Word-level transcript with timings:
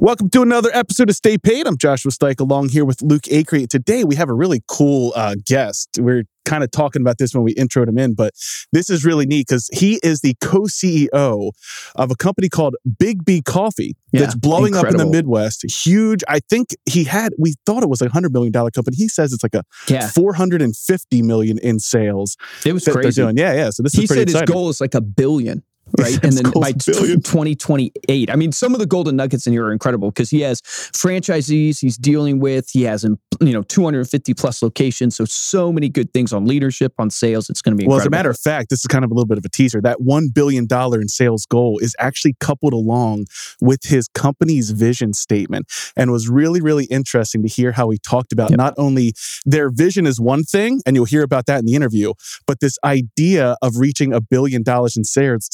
Welcome 0.00 0.30
to 0.30 0.42
another 0.42 0.70
episode 0.72 1.10
of 1.10 1.16
Stay 1.16 1.38
Paid. 1.38 1.66
I'm 1.66 1.76
Joshua 1.76 2.12
Steck 2.12 2.38
along 2.38 2.68
here 2.68 2.84
with 2.84 3.02
Luke 3.02 3.24
Acree. 3.24 3.68
Today 3.68 4.04
we 4.04 4.14
have 4.14 4.28
a 4.28 4.32
really 4.32 4.62
cool 4.68 5.12
uh, 5.16 5.34
guest. 5.44 5.98
We're 6.00 6.22
kind 6.44 6.62
of 6.62 6.70
talking 6.70 7.02
about 7.02 7.18
this 7.18 7.34
when 7.34 7.42
we 7.42 7.52
introed 7.56 7.88
him 7.88 7.98
in, 7.98 8.14
but 8.14 8.32
this 8.72 8.90
is 8.90 9.04
really 9.04 9.26
neat 9.26 9.48
because 9.48 9.68
he 9.72 9.98
is 10.04 10.20
the 10.20 10.34
co-CEO 10.40 11.50
of 11.96 12.10
a 12.12 12.14
company 12.14 12.48
called 12.48 12.76
Biggby 12.88 13.44
Coffee 13.44 13.96
Yeah, 14.12 14.20
that's 14.20 14.36
blowing 14.36 14.76
up 14.76 14.86
in 14.86 14.96
the 14.96 15.04
Midwest. 15.04 15.64
Huge. 15.68 16.22
I 16.28 16.38
think 16.48 16.68
he 16.88 17.02
had, 17.02 17.32
we 17.36 17.54
thought 17.66 17.82
it 17.82 17.88
was 17.88 18.00
a 18.00 18.08
$100 18.08 18.30
million 18.30 18.52
company. 18.52 18.96
He 18.96 19.08
says 19.08 19.32
it's 19.32 19.42
like 19.42 19.54
a 19.54 19.64
Yeah, 19.88 20.08
450 20.08 21.22
million 21.22 21.58
in 21.58 21.80
sales 21.80 22.36
it 22.64 22.72
was 22.72 22.84
crazy. 22.84 23.20
Yeah, 23.20 23.52
yeah. 23.52 23.70
So 23.70 23.82
this 23.82 23.94
He 23.94 24.04
is 24.04 24.08
pretty 24.08 24.30
said 24.30 24.42
his 24.42 24.50
goal 24.50 24.68
is 24.68 24.80
like 24.80 24.94
a 24.94 25.00
billion, 25.00 25.64
right? 25.98 26.22
And 26.24 26.32
then 26.32 26.50
by 26.60 26.72
billion. 26.86 27.20
2028. 27.22 28.30
I 28.30 28.36
mean, 28.36 28.52
some 28.52 28.74
of 28.74 28.80
the 28.80 28.86
golden 28.86 29.16
nuggets 29.16 29.46
in 29.46 29.52
here 29.52 29.64
are 29.66 29.72
incredible 29.72 30.10
because 30.10 30.30
he 30.30 30.40
has 30.42 30.60
franchisees 30.62 31.80
he's 31.80 31.96
dealing 31.96 32.38
with. 32.40 32.70
He 32.70 32.82
has, 32.82 33.04
you 33.04 33.52
know, 33.52 33.62
250 33.62 34.34
plus 34.34 34.62
locations. 34.62 35.16
So, 35.16 35.24
so 35.24 35.72
many 35.72 35.88
good 35.88 36.12
things 36.12 36.32
on 36.32 36.46
leadership, 36.46 36.92
on 36.98 37.10
sales. 37.10 37.48
It's 37.50 37.62
going 37.62 37.76
to 37.76 37.80
be 37.82 37.86
Well, 37.86 37.96
incredible. 37.96 38.14
as 38.14 38.18
a 38.18 38.18
matter 38.18 38.30
of 38.30 38.38
fact, 38.38 38.70
this 38.70 38.80
is 38.80 38.86
kind 38.86 39.04
of 39.04 39.10
a 39.10 39.14
little 39.14 39.26
bit 39.26 39.38
of 39.38 39.44
a 39.44 39.48
teaser. 39.48 39.80
That 39.80 39.98
$1 40.00 40.34
billion 40.34 40.66
in 40.70 41.08
sales 41.08 41.46
goal 41.46 41.78
is 41.78 41.94
actually 41.98 42.34
coupled 42.40 42.72
along 42.72 43.26
with 43.60 43.84
his 43.84 44.08
company's 44.08 44.70
vision 44.70 45.12
statement 45.14 45.66
and 45.96 46.10
was 46.12 46.28
really, 46.28 46.60
really 46.60 46.84
interesting 46.86 47.42
to 47.42 47.48
hear 47.48 47.72
how 47.72 47.90
he 47.90 47.98
talked 47.98 48.32
about 48.32 48.50
Yep. 48.50 48.56
not 48.58 48.74
only 48.76 49.14
their 49.44 49.68
vision 49.70 50.06
is 50.06 50.20
one 50.20 50.42
thing, 50.44 50.80
and 50.86 50.96
you'll 50.96 51.04
hear 51.04 51.22
about 51.22 51.46
that 51.46 51.58
in 51.60 51.66
the 51.66 51.74
interview, 51.74 52.12
but 52.46 52.60
this 52.60 52.78
idea 52.84 53.56
of 53.62 53.76
reaching 53.78 54.12
a 54.12 54.20
billion 54.20 54.62
dollars 54.62 54.96
in 54.96 55.04
sales, 55.04 55.48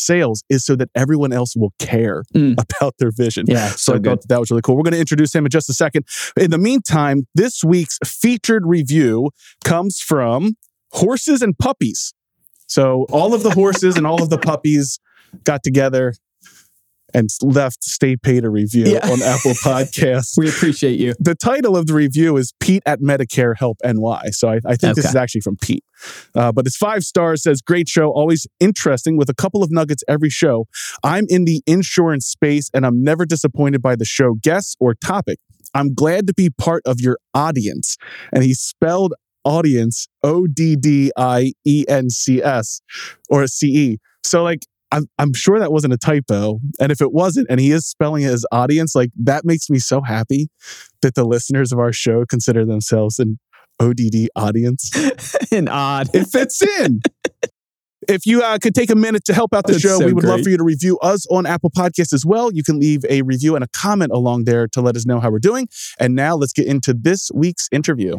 is 0.48 0.64
so 0.64 0.77
that 0.77 0.88
everyone 0.95 1.33
else 1.33 1.55
will 1.56 1.73
care 1.78 2.23
Mm. 2.34 2.55
about 2.59 2.95
their 2.98 3.10
vision. 3.10 3.45
yeah, 3.48 3.69
So, 3.69 3.77
so 3.77 3.92
I 3.95 3.96
good. 3.98 4.05
thought 4.05 4.20
that, 4.23 4.28
that 4.28 4.41
was 4.41 4.50
really 4.50 4.62
cool. 4.62 4.77
We're 4.77 4.83
going 4.83 4.92
to 4.92 5.00
introduce 5.00 5.34
him 5.34 5.45
in 5.47 5.50
just 5.50 5.69
a 5.70 5.74
second. 5.74 6.06
In 6.41 6.50
the 6.50 6.59
meantime, 6.59 7.27
this 7.34 7.62
week's 7.64 7.98
featured 8.05 8.64
review 8.66 9.31
comes 9.64 10.00
from 10.00 10.56
horses 10.92 11.42
and 11.42 11.56
puppies. 11.58 12.12
So 12.66 13.06
all 13.11 13.34
of 13.34 13.42
the 13.42 13.50
horses 13.50 13.97
and 13.97 14.06
all 14.06 14.22
of 14.22 14.31
the 14.31 14.39
puppies 14.39 14.98
got 15.44 15.62
together 15.62 16.14
and 17.15 17.29
left 17.43 17.83
Stay 17.84 18.17
Paid 18.17 18.45
a 18.45 18.51
review 18.51 18.84
Yeah. 18.87 19.09
on 19.11 19.23
Apple 19.23 19.53
Podcasts. 19.65 20.37
We 20.37 20.48
appreciate 20.48 20.98
you. 20.98 21.15
The 21.21 21.34
title 21.34 21.77
of 21.77 21.87
the 21.87 21.95
review 21.95 22.37
is 22.37 22.53
Pete 22.61 22.83
at 22.84 23.01
Medicare 23.01 23.56
Help 23.56 23.79
NY. 23.84 24.23
So 24.33 24.48
I, 24.48 24.61
I 24.67 24.77
think 24.77 24.97
this 24.97 25.05
is 25.06 25.17
actually 25.17 25.41
from 25.43 25.56
Pete. 25.56 25.84
Uh, 26.34 26.51
but 26.53 26.67
it's 26.67 26.77
five 26.77 27.05
stars, 27.05 27.43
says 27.45 27.62
great 27.62 27.89
show, 27.89 28.11
always 28.11 28.47
interesting 28.61 29.17
with 29.17 29.31
a 29.31 29.34
couple 29.34 29.62
of 29.62 29.71
nuggets 29.71 30.03
every 30.09 30.29
show. 30.31 30.67
I'm 31.03 31.25
in 31.29 31.45
the 31.45 31.62
insurance 31.67 32.27
space 32.27 32.69
and 32.75 32.84
I'm 32.84 33.03
never 33.03 33.25
disappointed 33.25 33.81
by 33.81 33.97
the 33.97 34.05
show 34.05 34.34
guests 34.43 34.75
or 34.81 34.95
topic. 34.95 35.39
I'm 35.73 35.95
glad 35.95 36.27
to 36.27 36.34
be 36.34 36.51
part 36.51 36.83
of 36.84 37.01
your 37.01 37.19
audience. 37.33 37.97
And 38.33 38.43
he 38.45 38.55
spelled 38.55 39.15
audience 39.45 40.09
O 40.23 40.47
D 40.47 40.75
D 40.77 41.12
I 41.17 41.53
E 41.67 41.84
N 41.89 42.11
C 42.11 42.43
S 42.43 42.81
or 43.28 43.47
C 43.47 43.67
E. 43.69 43.99
So 44.23 44.43
like 44.43 44.61
I'm, 44.95 45.09
I'm 45.19 45.34
sure 45.34 45.59
that 45.59 45.73
wasn't 45.73 45.92
a 45.92 45.98
typo. 45.98 46.61
And 46.78 46.92
if 46.92 47.00
it 47.00 47.12
wasn't, 47.12 47.48
and 47.50 47.59
he 47.59 47.73
is 47.73 47.84
spelling 47.84 48.23
it 48.23 48.28
as 48.28 48.47
audience, 48.53 48.95
like 48.95 49.11
that 49.17 49.45
makes 49.45 49.69
me 49.69 49.81
so 49.81 50.00
happy 50.03 50.48
that 51.03 51.17
the 51.17 51.25
listeners 51.25 51.73
of 51.73 51.81
our 51.81 51.92
show 51.92 52.25
consider 52.25 52.64
themselves 52.64 53.19
an 53.19 53.41
ODD 53.81 54.28
audience. 54.37 54.92
and 55.53 55.69
odd. 55.69 56.15
It 56.15 56.27
fits 56.27 56.62
in. 56.62 57.00
If 58.06 58.25
you 58.25 58.42
uh, 58.42 58.59
could 58.59 58.75
take 58.75 58.91
a 58.91 58.95
minute 58.95 59.25
to 59.25 59.34
help 59.34 59.53
out 59.53 59.67
the 59.67 59.72
That's 59.72 59.83
show, 59.83 59.98
so 59.98 60.06
we 60.06 60.12
would 60.12 60.25
love 60.25 60.42
for 60.42 60.50
you 60.50 60.59
to 60.59 60.65
review 60.65 60.98
us 60.98 61.27
on 61.27 61.47
Apple 61.47 61.70
Podcasts 61.70 62.12
as 62.12 62.25
well. 62.25 62.53
You 62.53 62.62
can 62.62 62.78
leave 62.78 63.05
a 63.09 63.22
review 63.22 63.56
and 63.56 63.65
a 63.65 63.69
comment 63.69 64.12
along 64.12 64.45
there 64.45 64.69
to 64.69 64.81
let 64.81 64.95
us 64.95 65.06
know 65.06 65.19
how 65.19 65.31
we're 65.31 65.39
doing. 65.39 65.69
And 65.98 66.15
now 66.15 66.37
let's 66.37 66.53
get 66.53 66.67
into 66.67 66.92
this 66.92 67.31
week's 67.34 67.69
interview. 67.72 68.19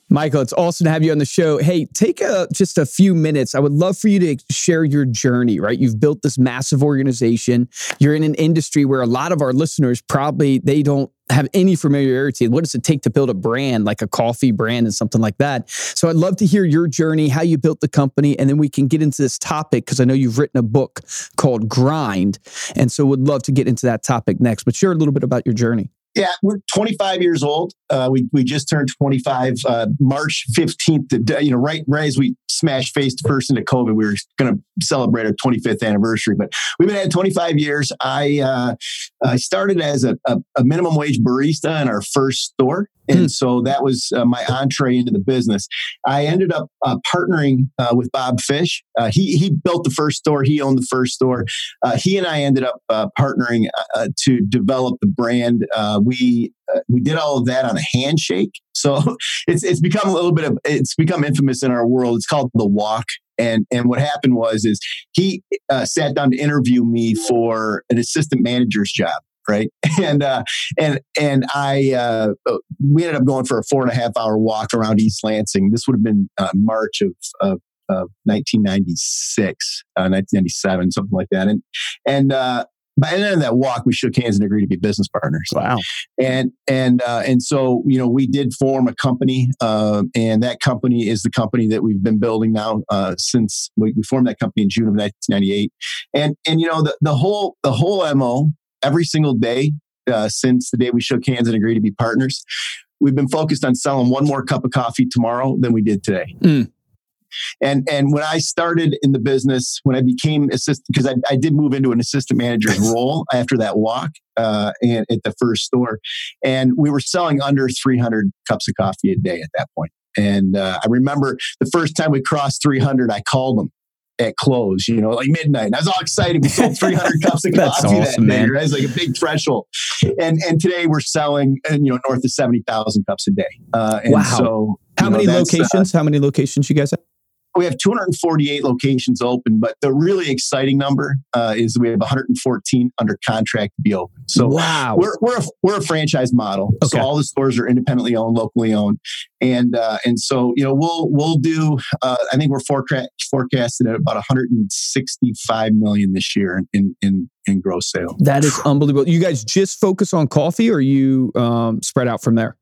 Michael, 0.13 0.41
it's 0.41 0.51
awesome 0.51 0.83
to 0.83 0.91
have 0.91 1.05
you 1.05 1.13
on 1.13 1.19
the 1.19 1.25
show. 1.25 1.57
Hey, 1.57 1.85
take 1.85 2.19
a, 2.19 2.45
just 2.51 2.77
a 2.77 2.85
few 2.85 3.15
minutes. 3.15 3.55
I 3.55 3.59
would 3.59 3.71
love 3.71 3.97
for 3.97 4.09
you 4.09 4.19
to 4.19 4.43
share 4.51 4.83
your 4.83 5.05
journey, 5.05 5.57
right? 5.61 5.79
You've 5.79 6.01
built 6.01 6.21
this 6.21 6.37
massive 6.37 6.83
organization. 6.83 7.69
You're 7.97 8.13
in 8.13 8.23
an 8.23 8.35
industry 8.35 8.83
where 8.83 9.01
a 9.01 9.05
lot 9.05 9.31
of 9.31 9.41
our 9.41 9.53
listeners 9.53 10.01
probably 10.01 10.59
they 10.59 10.83
don't 10.83 11.09
have 11.29 11.47
any 11.53 11.77
familiarity. 11.77 12.49
What 12.49 12.65
does 12.65 12.75
it 12.75 12.83
take 12.83 13.03
to 13.03 13.09
build 13.09 13.29
a 13.29 13.33
brand 13.33 13.85
like 13.85 14.01
a 14.01 14.07
coffee 14.07 14.51
brand 14.51 14.85
and 14.85 14.93
something 14.93 15.21
like 15.21 15.37
that? 15.37 15.69
So 15.69 16.09
I'd 16.09 16.17
love 16.17 16.35
to 16.37 16.45
hear 16.45 16.65
your 16.65 16.89
journey, 16.89 17.29
how 17.29 17.43
you 17.43 17.57
built 17.57 17.79
the 17.79 17.87
company, 17.87 18.37
and 18.37 18.49
then 18.49 18.57
we 18.57 18.67
can 18.67 18.87
get 18.87 19.01
into 19.01 19.21
this 19.21 19.39
topic 19.39 19.85
because 19.85 20.01
I 20.01 20.03
know 20.03 20.13
you've 20.13 20.37
written 20.37 20.57
a 20.57 20.63
book 20.63 20.99
called 21.37 21.69
Grind. 21.69 22.37
And 22.75 22.91
so 22.91 23.05
would 23.05 23.25
love 23.25 23.43
to 23.43 23.53
get 23.53 23.65
into 23.65 23.85
that 23.85 24.03
topic 24.03 24.41
next. 24.41 24.65
But 24.65 24.75
share 24.75 24.91
a 24.91 24.95
little 24.95 25.13
bit 25.13 25.23
about 25.23 25.43
your 25.45 25.55
journey. 25.55 25.89
Yeah, 26.15 26.31
we're 26.43 26.57
25 26.73 27.21
years 27.21 27.41
old. 27.41 27.73
Uh, 27.89 28.09
we 28.11 28.27
we 28.33 28.43
just 28.43 28.69
turned 28.69 28.89
25 28.97 29.53
uh, 29.65 29.87
March 29.99 30.45
15th. 30.57 31.41
You 31.41 31.51
know, 31.51 31.57
right 31.57 31.83
right 31.87 32.07
as 32.07 32.17
we 32.17 32.35
smashed 32.49 32.93
face 32.93 33.15
first 33.25 33.49
into 33.49 33.61
COVID, 33.61 33.95
we 33.95 34.05
were 34.05 34.15
going 34.37 34.55
to 34.55 34.85
celebrate 34.85 35.25
our 35.25 35.33
25th 35.33 35.83
anniversary. 35.83 36.35
But 36.37 36.51
we've 36.79 36.87
been 36.89 36.97
at 36.97 37.11
25 37.11 37.57
years. 37.57 37.91
I 38.01 38.39
uh, 38.39 38.75
I 39.23 39.37
started 39.37 39.79
as 39.79 40.03
a, 40.03 40.17
a, 40.25 40.37
a 40.57 40.63
minimum 40.63 40.95
wage 40.95 41.19
barista 41.19 41.81
in 41.81 41.87
our 41.87 42.01
first 42.01 42.41
store, 42.41 42.87
and 43.07 43.19
Hmm. 43.21 43.27
so 43.27 43.61
that 43.61 43.83
was 43.83 44.11
uh, 44.15 44.25
my 44.25 44.45
entree 44.45 44.97
into 44.97 45.11
the 45.11 45.19
business. 45.19 45.67
I 46.05 46.25
ended 46.25 46.51
up 46.51 46.69
uh, 46.85 46.97
partnering 47.13 47.69
uh, 47.77 47.89
with 47.93 48.11
Bob 48.11 48.41
Fish. 48.41 48.83
Uh, 48.97 49.09
he 49.11 49.37
he 49.37 49.49
built 49.49 49.83
the 49.83 49.89
first 49.89 50.17
store. 50.17 50.43
He 50.43 50.61
owned 50.61 50.77
the 50.77 50.87
first 50.89 51.13
store. 51.13 51.45
Uh, 51.81 51.97
he 51.97 52.17
and 52.17 52.27
I 52.27 52.41
ended 52.41 52.63
up 52.63 52.81
uh, 52.89 53.07
partnering 53.17 53.67
uh, 53.95 54.09
to 54.23 54.41
develop 54.41 54.99
the 55.01 55.07
brand. 55.07 55.65
Uh, 56.01 56.03
we 56.03 56.53
uh, 56.73 56.79
we 56.87 57.01
did 57.01 57.15
all 57.15 57.37
of 57.37 57.45
that 57.45 57.65
on 57.65 57.77
a 57.77 57.97
handshake. 57.97 58.51
So 58.73 59.15
it's 59.47 59.63
it's 59.63 59.79
become 59.79 60.09
a 60.09 60.11
little 60.11 60.31
bit 60.31 60.43
of 60.43 60.57
it's 60.65 60.95
become 60.95 61.23
infamous 61.23 61.61
in 61.61 61.69
our 61.69 61.85
world. 61.85 62.15
It's 62.15 62.25
called 62.25 62.49
the 62.55 62.65
walk. 62.65 63.05
And 63.37 63.67
and 63.69 63.87
what 63.87 63.99
happened 63.99 64.35
was 64.35 64.65
is 64.65 64.79
he 65.11 65.43
uh, 65.69 65.85
sat 65.85 66.15
down 66.15 66.31
to 66.31 66.37
interview 66.37 66.83
me 66.83 67.13
for 67.13 67.83
an 67.91 67.99
assistant 67.99 68.41
manager's 68.41 68.91
job. 68.91 69.21
Right. 69.47 69.69
And, 70.01 70.23
uh, 70.23 70.43
and, 70.79 70.99
and 71.19 71.45
I, 71.53 71.91
uh, 71.93 72.29
we 72.79 73.03
ended 73.03 73.21
up 73.21 73.25
going 73.25 73.45
for 73.45 73.59
a 73.59 73.63
four 73.63 73.83
and 73.83 73.91
a 73.91 73.93
half 73.93 74.11
hour 74.17 74.37
walk 74.37 74.73
around 74.73 74.99
East 74.99 75.23
Lansing. 75.23 75.69
This 75.69 75.85
would 75.85 75.95
have 75.95 76.03
been 76.03 76.27
uh, 76.39 76.49
March 76.55 77.01
of, 77.01 77.11
of, 77.39 77.61
of 77.89 78.09
1996, 78.23 79.83
uh, 79.97 80.09
1997, 80.09 80.91
something 80.91 81.15
like 81.15 81.27
that. 81.29 81.47
And, 81.49 81.61
and, 82.07 82.33
uh, 82.33 82.65
by 83.01 83.11
the 83.11 83.25
end 83.25 83.33
of 83.33 83.39
that 83.41 83.57
walk, 83.57 83.83
we 83.85 83.93
shook 83.93 84.15
hands 84.15 84.35
and 84.35 84.45
agreed 84.45 84.61
to 84.61 84.67
be 84.67 84.75
business 84.75 85.07
partners. 85.07 85.49
Wow. 85.53 85.79
And 86.19 86.51
and 86.67 87.01
uh, 87.01 87.23
and 87.25 87.41
so 87.41 87.83
you 87.85 87.97
know 87.97 88.07
we 88.07 88.27
did 88.27 88.53
form 88.53 88.87
a 88.87 88.95
company, 88.95 89.49
uh, 89.59 90.03
and 90.15 90.43
that 90.43 90.59
company 90.59 91.07
is 91.07 91.23
the 91.23 91.31
company 91.31 91.67
that 91.67 91.83
we've 91.83 92.03
been 92.03 92.19
building 92.19 92.51
now 92.51 92.83
uh, 92.89 93.15
since 93.17 93.71
we, 93.75 93.93
we 93.93 94.03
formed 94.03 94.27
that 94.27 94.39
company 94.39 94.63
in 94.63 94.69
June 94.69 94.87
of 94.87 94.95
1998. 94.95 95.73
And 96.13 96.35
and 96.47 96.61
you 96.61 96.67
know 96.67 96.81
the 96.81 96.95
the 97.01 97.15
whole 97.15 97.57
the 97.63 97.71
whole 97.71 98.13
mo 98.13 98.51
every 98.83 99.03
single 99.03 99.33
day 99.33 99.73
uh, 100.07 100.29
since 100.29 100.69
the 100.71 100.77
day 100.77 100.91
we 100.91 101.01
shook 101.01 101.25
hands 101.25 101.47
and 101.47 101.55
agreed 101.55 101.75
to 101.75 101.81
be 101.81 101.91
partners, 101.91 102.43
we've 102.99 103.15
been 103.15 103.27
focused 103.27 103.65
on 103.65 103.75
selling 103.75 104.09
one 104.09 104.25
more 104.25 104.43
cup 104.43 104.63
of 104.63 104.71
coffee 104.71 105.07
tomorrow 105.09 105.57
than 105.59 105.73
we 105.73 105.81
did 105.81 106.03
today. 106.03 106.35
Mm. 106.41 106.71
And 107.61 107.87
and 107.89 108.11
when 108.13 108.23
I 108.23 108.39
started 108.39 108.97
in 109.01 109.11
the 109.11 109.19
business, 109.19 109.79
when 109.83 109.95
I 109.95 110.01
became 110.01 110.49
assistant, 110.51 110.85
because 110.91 111.07
I, 111.07 111.15
I 111.29 111.35
did 111.35 111.53
move 111.53 111.73
into 111.73 111.91
an 111.91 111.99
assistant 111.99 112.37
manager's 112.37 112.79
role 112.79 113.25
after 113.33 113.57
that 113.57 113.77
walk 113.77 114.11
uh, 114.37 114.71
and 114.81 115.05
at 115.09 115.23
the 115.23 115.33
first 115.39 115.63
store, 115.65 115.99
and 116.43 116.73
we 116.77 116.89
were 116.89 116.99
selling 116.99 117.41
under 117.41 117.67
300 117.69 118.31
cups 118.47 118.67
of 118.67 118.75
coffee 118.79 119.11
a 119.11 119.17
day 119.17 119.41
at 119.41 119.49
that 119.57 119.67
point. 119.77 119.91
And 120.17 120.57
uh, 120.57 120.79
I 120.83 120.87
remember 120.89 121.37
the 121.59 121.69
first 121.71 121.95
time 121.95 122.11
we 122.11 122.21
crossed 122.21 122.61
300, 122.63 123.11
I 123.11 123.21
called 123.21 123.59
them 123.59 123.71
at 124.19 124.35
close, 124.35 124.87
you 124.87 125.01
know, 125.01 125.11
like 125.11 125.27
midnight. 125.29 125.67
And 125.67 125.75
I 125.75 125.79
was 125.79 125.87
all 125.87 125.99
excited. 126.01 126.43
We 126.43 126.49
sold 126.49 126.77
300 126.77 127.21
cups 127.23 127.45
of 127.45 127.53
coffee 127.53 127.97
awesome, 127.97 128.27
that 128.27 128.33
day. 128.33 128.41
man. 128.41 128.51
Right? 128.51 128.63
It's 128.63 128.73
like 128.73 128.83
a 128.83 128.87
big 128.89 129.17
threshold. 129.17 129.67
And 130.19 130.39
and 130.47 130.59
today 130.59 130.85
we're 130.85 130.99
selling, 130.99 131.57
and 131.69 131.85
you 131.85 131.93
know, 131.93 131.99
north 132.07 132.23
of 132.23 132.29
70,000 132.31 133.05
cups 133.05 133.27
a 133.27 133.31
day. 133.31 133.47
Uh, 133.73 134.01
and 134.03 134.13
Wow. 134.13 134.23
so 134.23 134.79
How 134.97 135.05
know, 135.05 135.11
many 135.11 135.25
that's, 135.25 135.51
uh, 135.53 135.57
locations? 135.57 135.91
How 135.91 136.03
many 136.03 136.19
locations 136.19 136.69
you 136.69 136.75
guys 136.75 136.91
have? 136.91 136.99
We 137.55 137.65
have 137.65 137.77
248 137.77 138.63
locations 138.63 139.21
open, 139.21 139.59
but 139.59 139.75
the 139.81 139.93
really 139.93 140.29
exciting 140.31 140.77
number 140.77 141.15
uh, 141.33 141.53
is 141.55 141.77
we 141.77 141.89
have 141.89 141.99
114 141.99 142.91
under 142.99 143.17
contract 143.25 143.75
to 143.75 143.81
be 143.81 143.93
open. 143.93 144.23
So 144.27 144.47
wow, 144.47 144.95
we're 144.97 145.17
we're 145.21 145.37
a, 145.37 145.43
we're 145.61 145.77
a 145.77 145.81
franchise 145.81 146.33
model. 146.33 146.73
Okay. 146.83 146.97
So 146.97 147.01
all 147.01 147.17
the 147.17 147.23
stores 147.23 147.59
are 147.59 147.67
independently 147.67 148.15
owned, 148.15 148.37
locally 148.37 148.73
owned, 148.73 148.99
and 149.41 149.75
uh, 149.75 149.97
and 150.05 150.19
so 150.19 150.53
you 150.55 150.63
know 150.63 150.73
we'll 150.73 151.09
we'll 151.09 151.37
do. 151.37 151.77
Uh, 152.01 152.15
I 152.31 152.37
think 152.37 152.51
we're 152.51 152.61
forecast 152.61 153.09
forecasted 153.29 153.87
at 153.87 153.95
about 153.95 154.15
165 154.15 155.73
million 155.73 156.13
this 156.13 156.35
year 156.35 156.61
in 156.73 156.95
in 157.01 157.29
in 157.47 157.59
gross 157.59 157.91
sales. 157.91 158.15
that 158.19 158.43
is 158.43 158.59
unbelievable. 158.65 159.07
You 159.09 159.19
guys 159.19 159.43
just 159.43 159.79
focus 159.79 160.13
on 160.13 160.27
coffee, 160.27 160.69
or 160.69 160.79
you 160.79 161.31
um, 161.35 161.81
spread 161.81 162.07
out 162.07 162.23
from 162.23 162.35
there? 162.35 162.55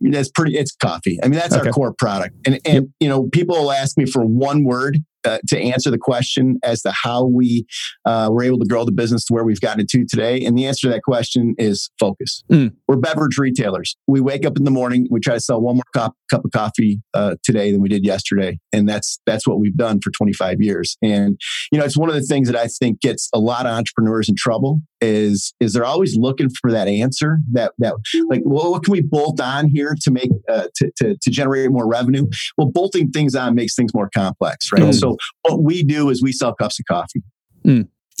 That's 0.00 0.30
pretty. 0.30 0.56
It's 0.56 0.74
coffee. 0.74 1.18
I 1.22 1.28
mean, 1.28 1.38
that's 1.38 1.54
Okay. 1.54 1.68
our 1.68 1.72
core 1.72 1.92
product. 1.92 2.34
And 2.46 2.58
and 2.64 2.88
you 3.00 3.08
know, 3.08 3.28
people 3.32 3.56
will 3.56 3.72
ask 3.72 3.96
me 3.98 4.06
for 4.06 4.24
one 4.24 4.64
word 4.64 4.98
uh, 5.24 5.38
to 5.48 5.60
answer 5.60 5.90
the 5.90 5.98
question 5.98 6.58
as 6.62 6.80
to 6.80 6.90
how 6.92 7.26
we 7.26 7.66
uh, 8.06 8.30
were 8.32 8.42
able 8.42 8.58
to 8.58 8.66
grow 8.66 8.84
the 8.86 8.92
business 8.92 9.24
to 9.26 9.34
where 9.34 9.44
we've 9.44 9.60
gotten 9.60 9.80
it 9.82 9.88
to 9.90 10.06
today. 10.06 10.42
And 10.44 10.56
the 10.56 10.64
answer 10.66 10.88
to 10.88 10.92
that 10.94 11.02
question 11.02 11.54
is 11.58 11.90
focus. 12.00 12.42
Mm. 12.50 12.72
We're 12.88 12.96
beverage 12.96 13.36
retailers. 13.36 13.96
We 14.06 14.20
wake 14.22 14.46
up 14.46 14.56
in 14.56 14.64
the 14.64 14.70
morning. 14.70 15.06
We 15.10 15.20
try 15.20 15.34
to 15.34 15.40
sell 15.40 15.60
one 15.60 15.76
more 15.76 15.82
cup, 15.94 16.14
cup 16.30 16.44
of 16.44 16.50
coffee 16.52 17.00
uh, 17.14 17.36
today 17.42 17.72
than 17.72 17.80
we 17.80 17.88
did 17.88 18.04
yesterday, 18.04 18.58
and 18.72 18.88
that's 18.88 19.20
that's 19.26 19.46
what 19.46 19.58
we've 19.58 19.76
done 19.76 20.00
for 20.02 20.10
25 20.10 20.60
years. 20.60 20.96
And 21.02 21.40
you 21.72 21.78
know, 21.78 21.84
it's 21.84 21.96
one 21.96 22.08
of 22.08 22.14
the 22.14 22.22
things 22.22 22.48
that 22.48 22.56
I 22.56 22.66
think 22.66 23.00
gets 23.00 23.28
a 23.34 23.38
lot 23.38 23.66
of 23.66 23.72
entrepreneurs 23.72 24.28
in 24.28 24.34
trouble 24.36 24.80
is 25.00 25.54
is 25.60 25.72
they're 25.72 25.84
always 25.84 26.16
looking 26.16 26.50
for 26.60 26.70
that 26.70 26.88
answer 26.88 27.38
that 27.52 27.72
that 27.78 27.94
like 28.28 28.42
well, 28.44 28.72
what 28.72 28.84
can 28.84 28.92
we 28.92 29.02
bolt 29.02 29.40
on 29.40 29.68
here 29.68 29.96
to 30.02 30.10
make 30.10 30.30
uh, 30.48 30.68
to, 30.76 30.90
to 30.96 31.16
to 31.20 31.30
generate 31.30 31.70
more 31.70 31.88
revenue? 31.88 32.26
Well 32.56 32.70
bolting 32.70 33.10
things 33.10 33.34
on 33.34 33.54
makes 33.54 33.74
things 33.74 33.92
more 33.94 34.10
complex 34.14 34.70
right? 34.72 34.82
Mm. 34.82 34.94
so 34.94 35.16
what 35.42 35.62
we 35.62 35.82
do 35.82 36.10
is 36.10 36.22
we 36.22 36.32
sell 36.32 36.54
cups 36.54 36.78
of 36.78 36.86
coffee 36.86 37.22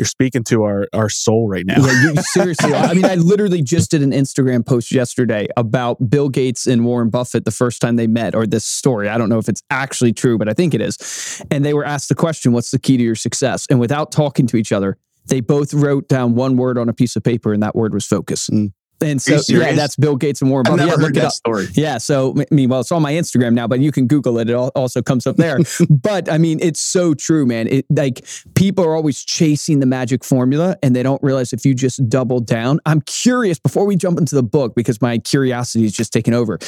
You're 0.00 0.06
speaking 0.06 0.42
to 0.44 0.64
our 0.64 0.88
our 0.92 1.08
soul 1.08 1.48
right 1.48 1.66
now. 1.66 1.76
Yeah, 1.78 2.02
you, 2.02 2.14
seriously. 2.16 2.74
I 2.74 2.94
mean, 2.94 3.04
I 3.04 3.16
literally 3.16 3.62
just 3.62 3.90
did 3.90 4.02
an 4.02 4.12
Instagram 4.12 4.66
post 4.66 4.90
yesterday 4.90 5.46
about 5.56 6.10
Bill 6.10 6.28
Gates 6.28 6.66
and 6.66 6.84
Warren 6.84 7.10
Buffett 7.10 7.44
the 7.44 7.50
first 7.50 7.80
time 7.80 7.96
they 7.96 8.06
met, 8.06 8.34
or 8.34 8.46
this 8.46 8.64
story. 8.64 9.08
I 9.08 9.18
don't 9.18 9.28
know 9.28 9.38
if 9.38 9.48
it's 9.48 9.62
actually 9.70 10.12
true, 10.12 10.38
but 10.38 10.48
I 10.48 10.54
think 10.54 10.74
it 10.74 10.80
is. 10.80 11.44
And 11.50 11.64
they 11.64 11.74
were 11.74 11.84
asked 11.84 12.08
the 12.08 12.14
question, 12.14 12.52
What's 12.52 12.70
the 12.70 12.78
key 12.78 12.96
to 12.96 13.02
your 13.02 13.14
success? 13.14 13.66
And 13.70 13.78
without 13.78 14.10
talking 14.10 14.46
to 14.48 14.56
each 14.56 14.72
other, 14.72 14.96
they 15.26 15.40
both 15.40 15.72
wrote 15.74 16.08
down 16.08 16.34
one 16.34 16.56
word 16.56 16.78
on 16.78 16.88
a 16.88 16.92
piece 16.92 17.14
of 17.16 17.22
paper, 17.22 17.52
and 17.52 17.62
that 17.62 17.76
word 17.76 17.94
was 17.94 18.06
focus. 18.06 18.48
Mm. 18.48 18.72
And 19.02 19.20
so, 19.20 19.40
yeah, 19.48 19.72
that's 19.72 19.96
Bill 19.96 20.16
Gates 20.16 20.42
and 20.42 20.50
Warren 20.50 20.64
Buffett. 20.64 20.86
never 20.86 21.00
Yeah, 21.00 21.06
look 21.06 21.16
it 21.16 21.20
that 21.20 21.26
up. 21.26 21.32
story 21.32 21.68
Yeah. 21.74 21.98
So, 21.98 22.34
I 22.38 22.54
mean, 22.54 22.68
well, 22.68 22.80
it's 22.80 22.92
on 22.92 23.02
my 23.02 23.12
Instagram 23.12 23.54
now, 23.54 23.66
but 23.66 23.80
you 23.80 23.92
can 23.92 24.06
Google 24.06 24.38
it. 24.38 24.50
It 24.50 24.54
also 24.54 25.02
comes 25.02 25.26
up 25.26 25.36
there. 25.36 25.58
but 25.90 26.30
I 26.30 26.38
mean, 26.38 26.58
it's 26.60 26.80
so 26.80 27.14
true, 27.14 27.46
man. 27.46 27.66
It 27.68 27.86
like 27.90 28.26
people 28.54 28.84
are 28.84 28.94
always 28.94 29.24
chasing 29.24 29.80
the 29.80 29.86
magic 29.86 30.24
formula 30.24 30.76
and 30.82 30.94
they 30.94 31.02
don't 31.02 31.22
realize 31.22 31.52
if 31.52 31.64
you 31.64 31.74
just 31.74 32.08
double 32.08 32.40
down. 32.40 32.80
I'm 32.86 33.00
curious 33.02 33.58
before 33.58 33.86
we 33.86 33.96
jump 33.96 34.18
into 34.18 34.34
the 34.34 34.42
book, 34.42 34.74
because 34.74 35.00
my 35.00 35.18
curiosity 35.18 35.84
is 35.84 35.92
just 35.92 36.12
taking 36.12 36.34
over. 36.34 36.58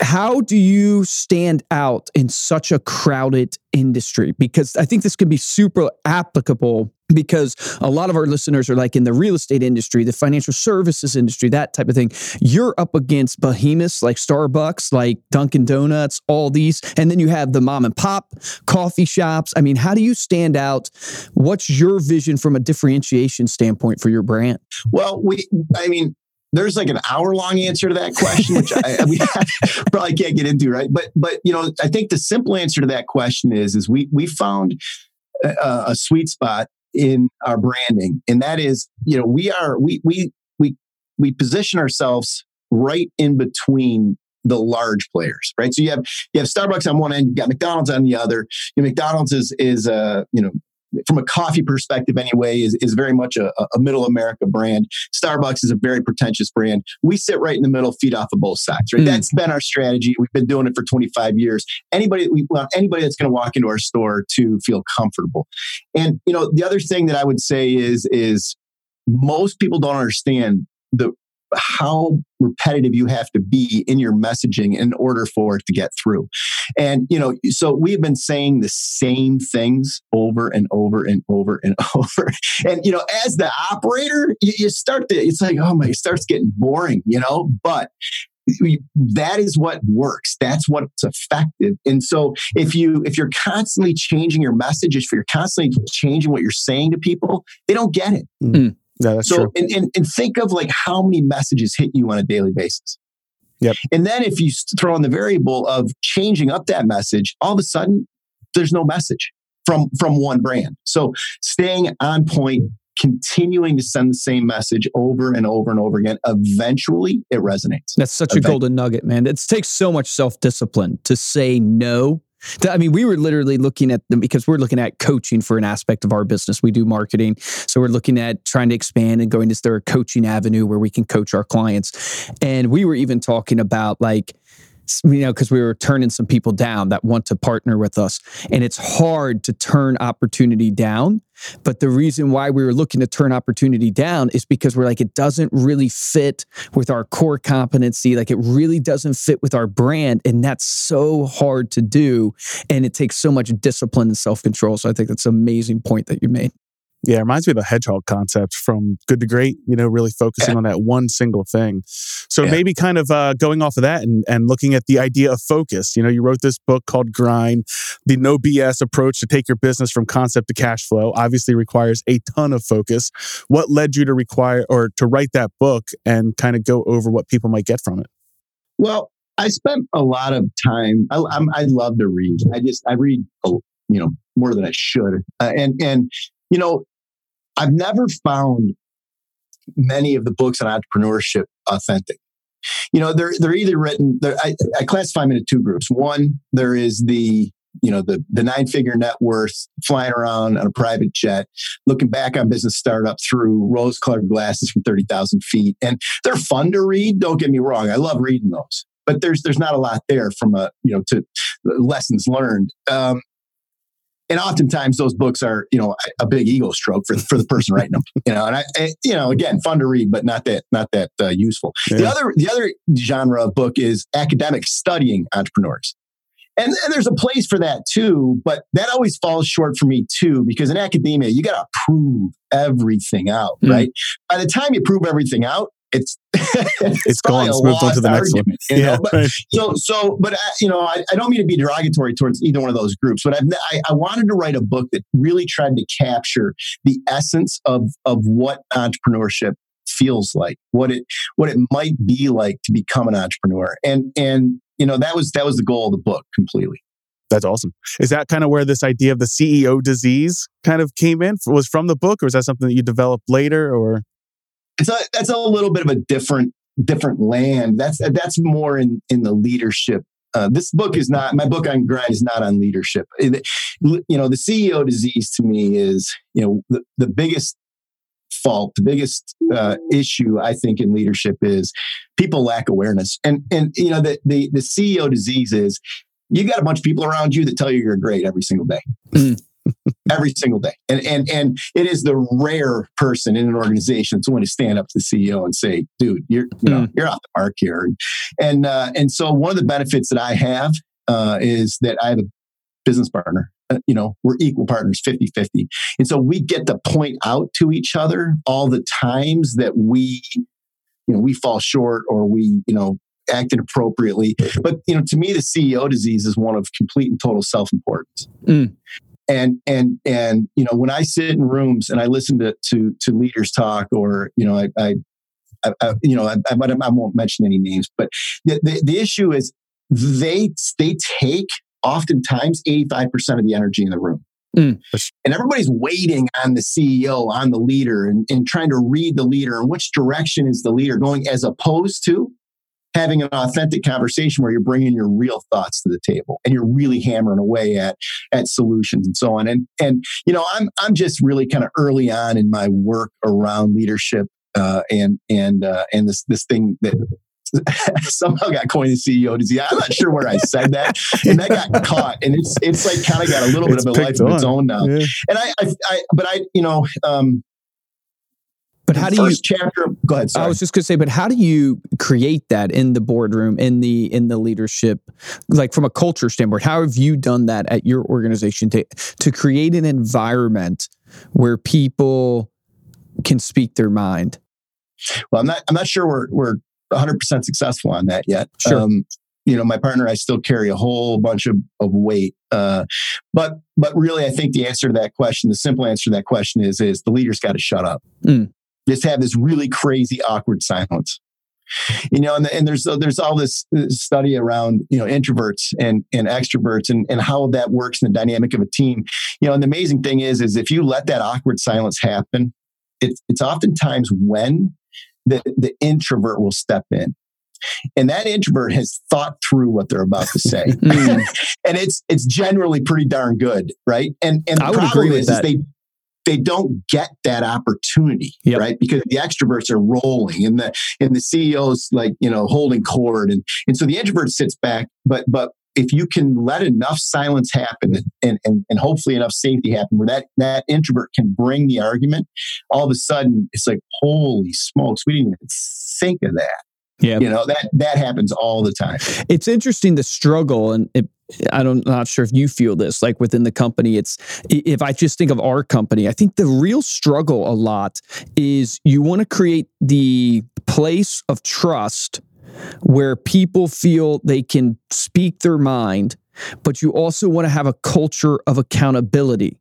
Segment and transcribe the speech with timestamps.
[0.00, 4.32] How do you stand out in such a crowded industry?
[4.32, 8.74] Because I think this can be super applicable because a lot of our listeners are
[8.74, 12.10] like in the real estate industry, the financial services industry, that type of thing.
[12.40, 16.80] You're up against behemoths like Starbucks, like Dunkin' Donuts, all these.
[16.96, 18.32] And then you have the mom and pop
[18.66, 19.52] coffee shops.
[19.56, 20.90] I mean, how do you stand out?
[21.34, 24.58] What's your vision from a differentiation standpoint for your brand?
[24.90, 25.46] well we
[25.76, 26.14] i mean
[26.56, 29.18] there's like an hour long answer to that question which I, we
[29.92, 30.88] probably can't get into right?
[30.90, 34.08] But but you know i think the simple answer to that question is is we
[34.12, 34.74] we found
[35.44, 38.22] a, a sweet spot in our branding.
[38.26, 40.76] And that is you know we are we we we
[41.18, 45.74] we position ourselves right in between the large players right?
[45.74, 48.46] So you have you have starbucks on one end you've got mcdonald's on the other.
[48.74, 50.50] You know, mcdonald's is is uh you know
[51.06, 54.86] from a coffee perspective anyway is, is very much a, a middle america brand.
[55.14, 56.84] Starbucks is a very pretentious brand.
[57.02, 59.02] We sit right in the middle feed off of both sides right?
[59.02, 59.06] Mm.
[59.06, 60.14] that's been our strategy.
[60.18, 61.64] We've been doing it for 25 years.
[61.92, 65.46] Anybody we want anybody that's going to walk into our store to feel comfortable.
[65.94, 68.56] And you know the other thing that i would say is is
[69.06, 71.12] most people don't understand the
[71.54, 75.90] how repetitive you have to be in your messaging in order for it to get
[76.02, 76.28] through.
[76.78, 81.60] And you know so we've been saying the same things over and over and over
[81.62, 82.30] and over.
[82.66, 85.96] And you know as the operator you, you start to it's like oh my it
[85.96, 87.50] starts getting boring you know?
[87.62, 87.90] But
[88.94, 90.36] that is what works.
[90.40, 91.74] That's what's effective.
[91.84, 96.42] And so if you if you're constantly changing your messages if you're constantly changing what
[96.42, 98.68] you're saying to people they don't get it hmm.
[99.00, 99.52] Yeah, that's so true.
[99.56, 102.98] and, and, and think of like how many messages hit you on a daily basis
[103.60, 103.76] Yep.
[103.92, 107.58] and then if you throw in the variable of changing up that message all of
[107.58, 108.06] a sudden
[108.54, 109.32] there's no message
[109.64, 111.12] from from one brand so
[111.42, 112.64] staying on point
[112.98, 117.94] continuing to send the same message over and over and over again eventually it resonates
[117.96, 119.26] That's such a golden nugget, man.
[119.26, 122.22] It takes so much self discipline to say no.
[122.68, 125.64] I mean, we were literally looking at them because we're looking at coaching for an
[125.64, 126.62] aspect of our business.
[126.62, 127.36] We do marketing.
[127.38, 130.90] So we're looking at trying to expand and going to their coaching avenue where we
[130.90, 132.30] can coach our clients.
[132.42, 134.34] And we were even talking about like,
[135.04, 138.20] you know, because we were turning some people down that want to partner with us.
[138.50, 141.22] And it's hard to turn opportunity down.
[141.64, 145.00] But the reason why we were looking to turn opportunity down is because we're like,
[145.00, 148.16] it doesn't really fit with our core competency.
[148.16, 150.22] Like it really doesn't fit with our brand.
[150.24, 152.34] And that's so hard to do.
[152.70, 154.78] And it takes so much discipline and self control.
[154.78, 156.52] So I think that's an amazing point that you made.
[157.06, 160.10] Yeah, it reminds me of the hedgehog concept from Good to Great, you know, really
[160.10, 161.82] focusing on that one single thing.
[161.86, 162.50] So Yeah.
[162.50, 165.40] maybe kind of uh, going off of that and, and looking at the idea of
[165.40, 165.96] focus.
[165.96, 167.64] You know, you wrote this book called Grind,
[168.04, 172.02] the no BS approach to take your business from concept to cash flow obviously requires
[172.08, 173.10] a ton of focus.
[173.48, 177.10] What led you to require or to write that book and kind of go over
[177.10, 178.06] what people might get from it?
[178.78, 181.06] Well, I spent a lot of time.
[181.10, 182.38] I, I'm, I love to read.
[182.52, 185.22] I just I read, you know, more than I should.
[185.40, 186.10] Uh, and and
[186.50, 186.84] you know,
[187.56, 188.74] I've never found
[189.76, 192.18] many of the books on entrepreneurship authentic.
[192.92, 194.18] You know, they're they're either written.
[194.20, 195.88] They're, I, I classify them into two groups.
[195.88, 197.50] One, there is the
[197.82, 201.46] you know the the nine figure net worth, flying around on a private jet,
[201.86, 206.36] looking back on business startup through rose colored glasses from thirty thousand feet, and they're
[206.36, 207.20] fun to read.
[207.20, 210.30] Don't get me wrong, I love reading those, but there's there's not a lot there
[210.32, 211.24] from a you know to
[211.64, 212.72] lessons learned.
[212.90, 213.22] Um,
[214.28, 217.74] and oftentimes those books are you know a big ego stroke for, for the person
[217.74, 218.64] writing them you know and i,
[219.04, 221.98] you know again fun to read but not that not that uh, useful yeah.
[221.98, 225.96] the other the other genre of book is academic studying entrepreneurs
[226.58, 230.06] and, and there's a place for that too but that always falls short for me
[230.18, 233.70] too because in academia you got to prove everything out mm.
[233.70, 233.90] right
[234.28, 237.46] by the time you prove everything out it's it's, it's gone.
[237.46, 238.80] Let's move on to the next argument, one.
[238.80, 239.30] yeah, but, right.
[239.52, 242.60] So so, but uh, you know, I, I, don't mean to be derogatory towards either
[242.60, 245.46] one of those groups, but I've, I, I wanted to write a book that really
[245.46, 249.54] tried to capture the essence of of what entrepreneurship
[249.88, 251.04] feels like, what it
[251.36, 255.30] what it might be like to become an entrepreneur, and and you know that was
[255.32, 256.82] that was the goal of the book completely.
[257.28, 257.72] That's awesome.
[257.98, 261.36] Is that kind of where this idea of the CEO disease kind of came in?
[261.46, 264.02] Was from the book, or is that something that you developed later, or?
[264.78, 266.52] It's a, that's a little bit of a different
[266.82, 267.78] different land.
[267.78, 270.02] That's that's more in in the leadership.
[270.34, 273.06] Uh, this book is not my book on grind is not on leadership.
[273.20, 273.40] You
[274.10, 277.56] know, the CEO disease to me is you know the, the biggest
[278.30, 281.72] fault, the biggest uh, issue I think in leadership is
[282.16, 283.18] people lack awareness.
[283.24, 285.80] And and you know the the, the CEO disease is
[286.28, 288.66] you got a bunch of people around you that tell you you're great every single
[288.66, 288.80] day.
[289.12, 289.40] Mm
[290.10, 290.74] every single day.
[290.88, 294.78] And and and it is the rare person in an organization to want to stand
[294.78, 296.92] up to the CEO and say, "Dude, you're you know mm.
[296.96, 297.88] you're off the mark here."
[298.40, 300.72] And uh, and so one of the benefits that I have
[301.08, 302.24] uh, is that I have a
[302.84, 303.50] business partner.
[303.68, 305.68] Uh, you know, we're equal partners, 50 50.
[305.98, 310.22] And so we get to point out to each other all the times that we,
[310.36, 314.36] you know, we fall short or we, you know, act inappropriately.
[314.62, 317.72] But, you know, to me, the CEO disease is one of complete and total self
[317.72, 318.28] importance.
[318.44, 318.76] Mm
[319.28, 322.94] and and and you know when i sit in rooms and i listen to to,
[323.00, 324.94] to leaders talk or you know i, I,
[325.80, 328.08] I you know I, I, I, won't mention any names but
[328.44, 329.52] the, the, the issue is
[329.90, 331.48] they they take
[331.82, 334.24] oftentimes 85% of the energy in the room
[334.56, 334.78] mm.
[335.24, 339.24] and everybody's waiting on the ceo on the leader and, and trying to read the
[339.24, 342.30] leader and which direction is the leader going as opposed to
[342.96, 346.66] having an authentic conversation where you're bringing your real thoughts to the table and you're
[346.66, 347.96] really hammering away at
[348.32, 349.46] at solutions and so on.
[349.46, 353.12] And and you know, I'm I'm just really kind of early on in my work
[353.24, 356.94] around leadership uh, and and uh, and this this thing that
[358.02, 359.60] somehow got coined the CEO disease.
[359.70, 363.04] I'm not sure where I said that, and that got caught, and it's it's like
[363.04, 364.28] kind of got a little bit it's of a life on.
[364.28, 364.84] of its own now.
[364.86, 365.04] Yeah.
[365.28, 367.44] And I, I, I, but I, you know, um,
[368.86, 369.86] but how do you chapter?
[370.06, 370.30] Go ahead.
[370.30, 370.44] Sorry.
[370.44, 373.58] I was just going to say, but how do you create that in the boardroom,
[373.58, 375.00] in the in the leadership,
[375.48, 376.62] like from a culture standpoint?
[376.62, 378.84] How have you done that at your organization to
[379.18, 380.88] to create an environment
[381.32, 382.50] where people
[383.24, 384.38] can speak their mind?
[385.32, 385.62] Well, I'm not.
[385.68, 386.54] I'm not sure we're we're
[386.90, 388.48] 100 percent successful on that yet.
[388.60, 388.80] Sure.
[388.80, 389.04] Um,
[389.46, 392.34] you know, my partner, I still carry a whole bunch of, of weight.
[392.50, 392.84] Uh,
[393.32, 396.24] but but really, I think the answer to that question, the simple answer to that
[396.24, 398.02] question is is the leader's got to shut up.
[398.24, 398.52] Mm
[398.88, 401.20] just have this really crazy awkward silence.
[402.12, 406.28] You know and, and there's there's all this study around you know introverts and and
[406.28, 409.04] extroverts and and how that works in the dynamic of a team.
[409.40, 412.52] You know and the amazing thing is is if you let that awkward silence happen
[413.00, 414.74] it's it's oftentimes when
[415.24, 417.14] the the introvert will step in.
[417.96, 420.72] And that introvert has thought through what they're about to say.
[420.72, 420.88] Hmm.
[421.66, 424.12] and it's it's generally pretty darn good right?
[424.22, 425.58] And and the I would problem agree is, with is they
[426.26, 428.60] they don't get that opportunity, yep.
[428.60, 428.76] right?
[428.78, 433.30] Because the extroverts are rolling and the and the CEOs like, you know, holding court
[433.30, 437.52] and and so the introvert sits back, but but if you can let enough silence
[437.52, 441.78] happen and, and, and hopefully enough safety happen where that, that introvert can bring the
[441.78, 442.26] argument,
[442.70, 445.46] all of a sudden it's like, holy smokes, we didn't even
[446.00, 446.64] think of that.
[447.00, 447.18] Yeah.
[447.18, 448.98] You know, that that happens all the time.
[449.28, 451.08] It's interesting the struggle and it,
[451.52, 454.16] I don't not sure if you feel this like within the company it's
[454.48, 458.00] if I just think of our company I think the real struggle a lot
[458.36, 462.20] is you want to create the place of trust
[462.82, 466.16] where people feel they can speak their mind
[466.62, 469.58] but you also want to have a culture of accountability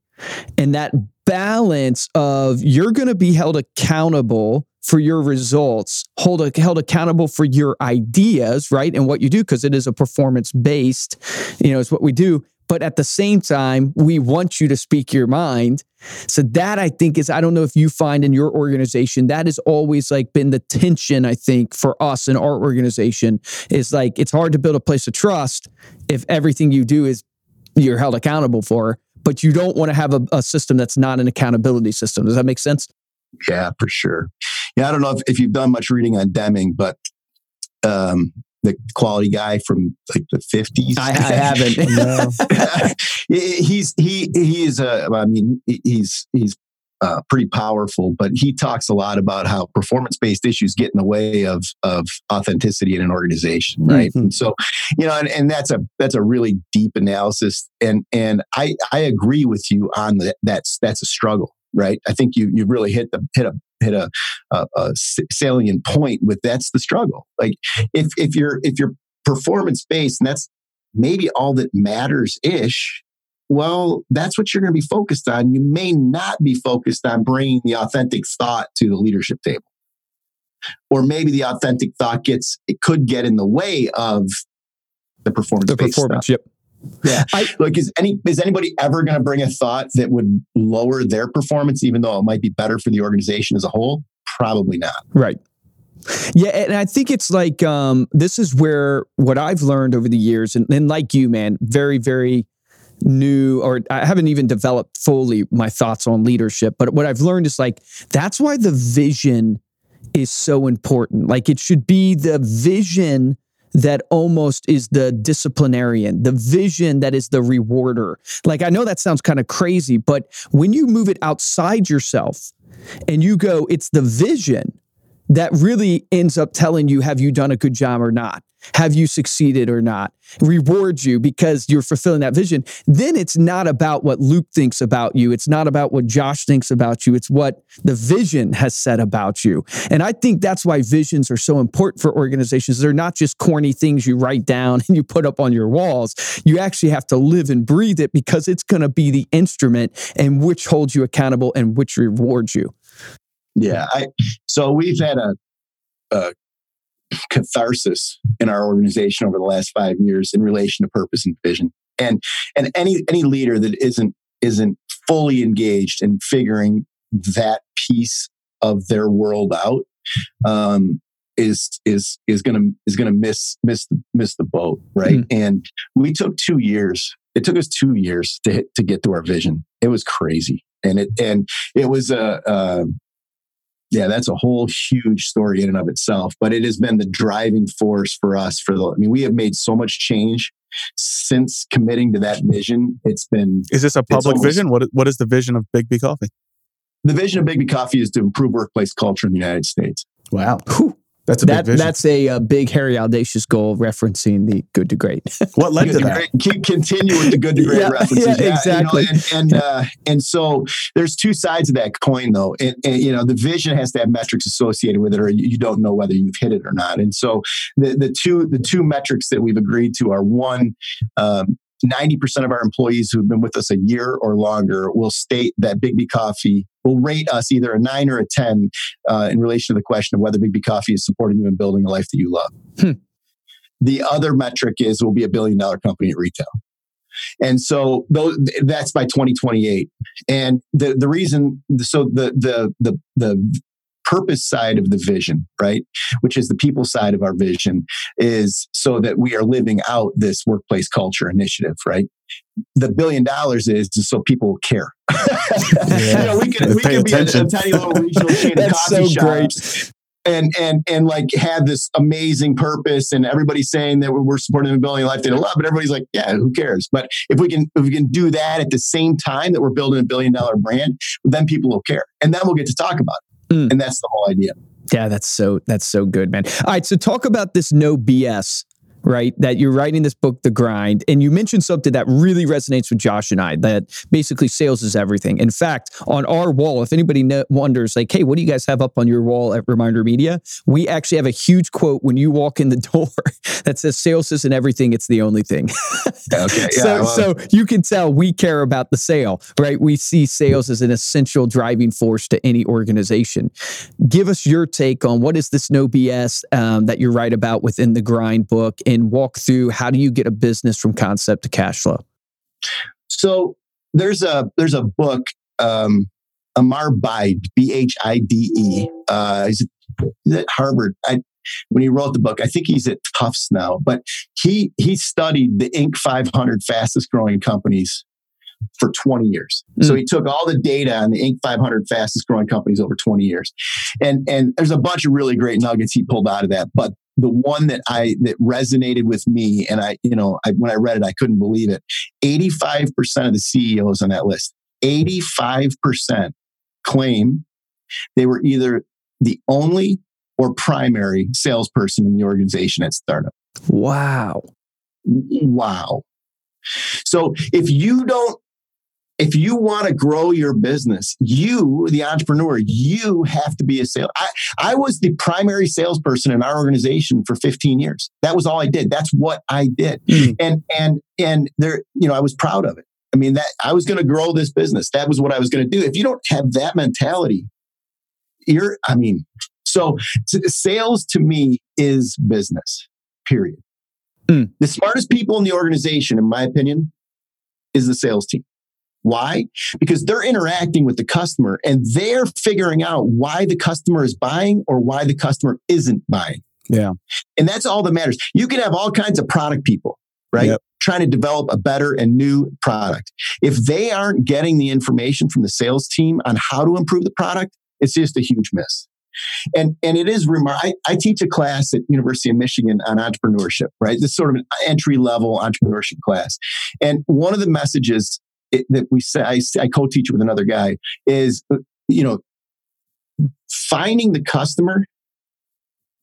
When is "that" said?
0.75-0.93, 16.41-16.77, 19.27-19.47, 32.35-32.45, 60.19-60.37, 71.55-71.69, 89.95-90.09, 113.75-114.01, 117.01-117.13, 118.85-118.99, 125.27-125.51, 132.21-132.33, 163.59-163.75, 167.11-167.61, 192.19-192.41, 201.47-201.65, 205.99-206.29, 211.75-211.99, 219.29-219.41, 225.57-225.79, 232.11-232.17, 248.99-249.17, 263.99-264.11, 268.31-268.59, 269.53-269.61, 279.37-279.57, 281.93-282.05, 283.57-283.83, 293.63-293.79, 306.87-306.99, 336.49-336.69, 337.67-337.81, 338.21-338.39, 344.09-344.25, 368.21-368.35, 373.35-373.47, 374.91-375.07, 376.51-376.75, 397.83-397.93, 418.69-418.87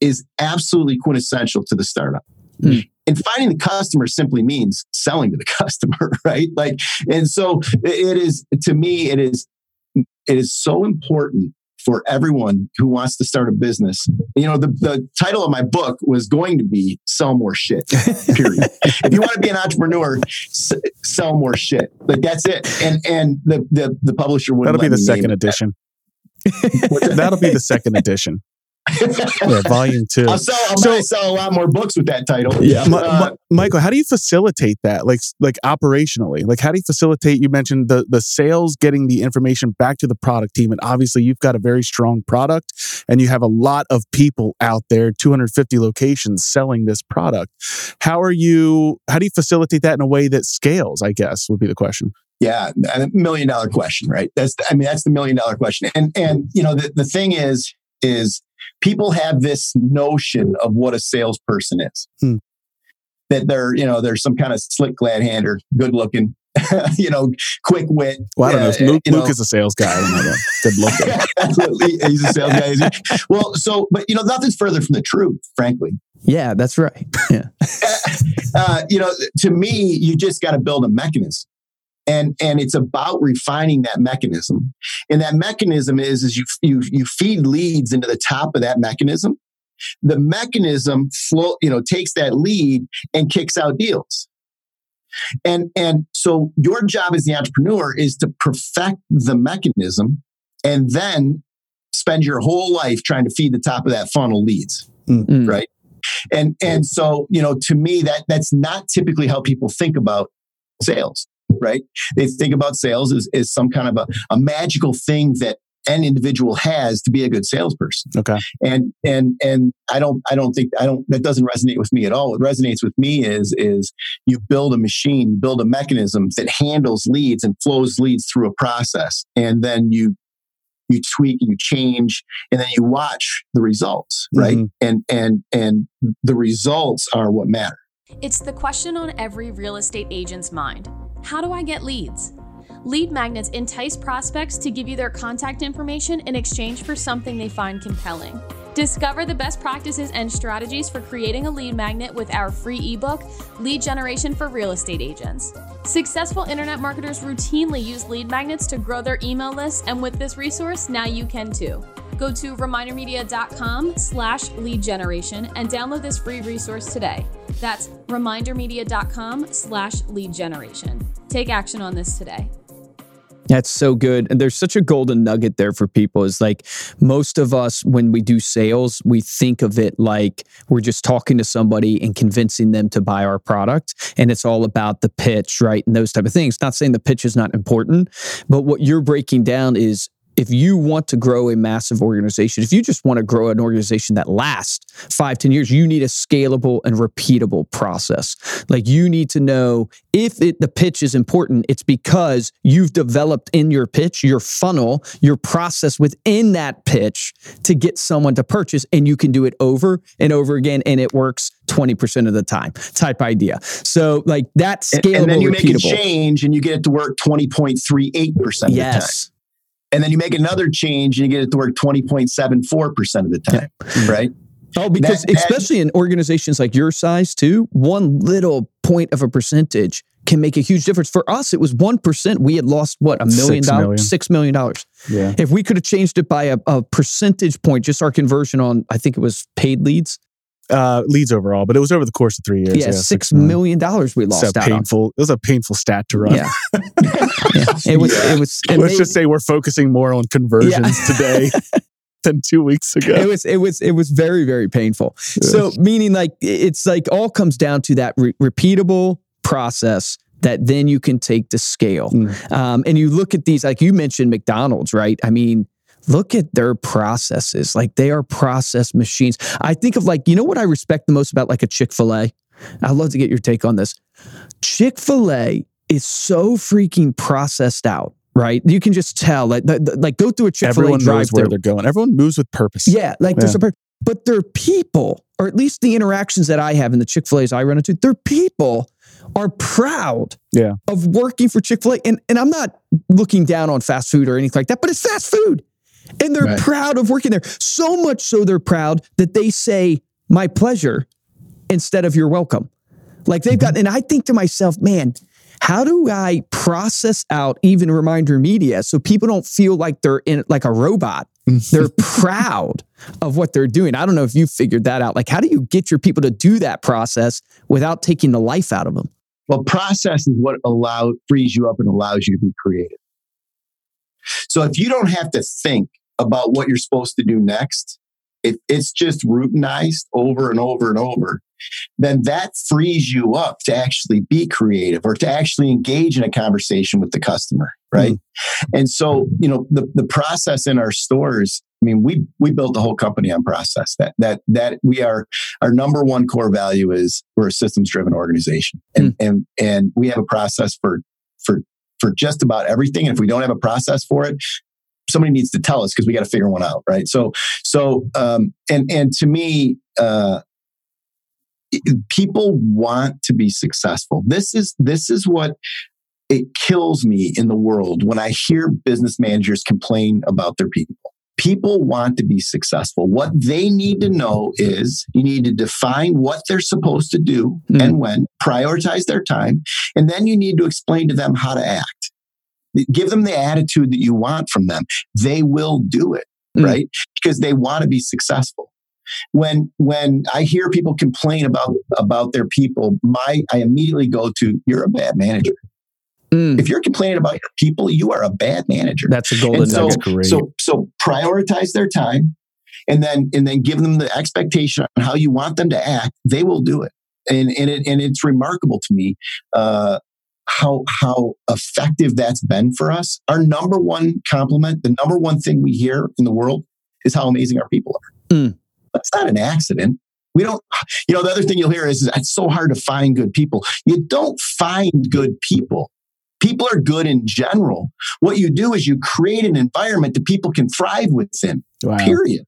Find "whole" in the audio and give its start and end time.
102.41-102.73, 342.81-342.95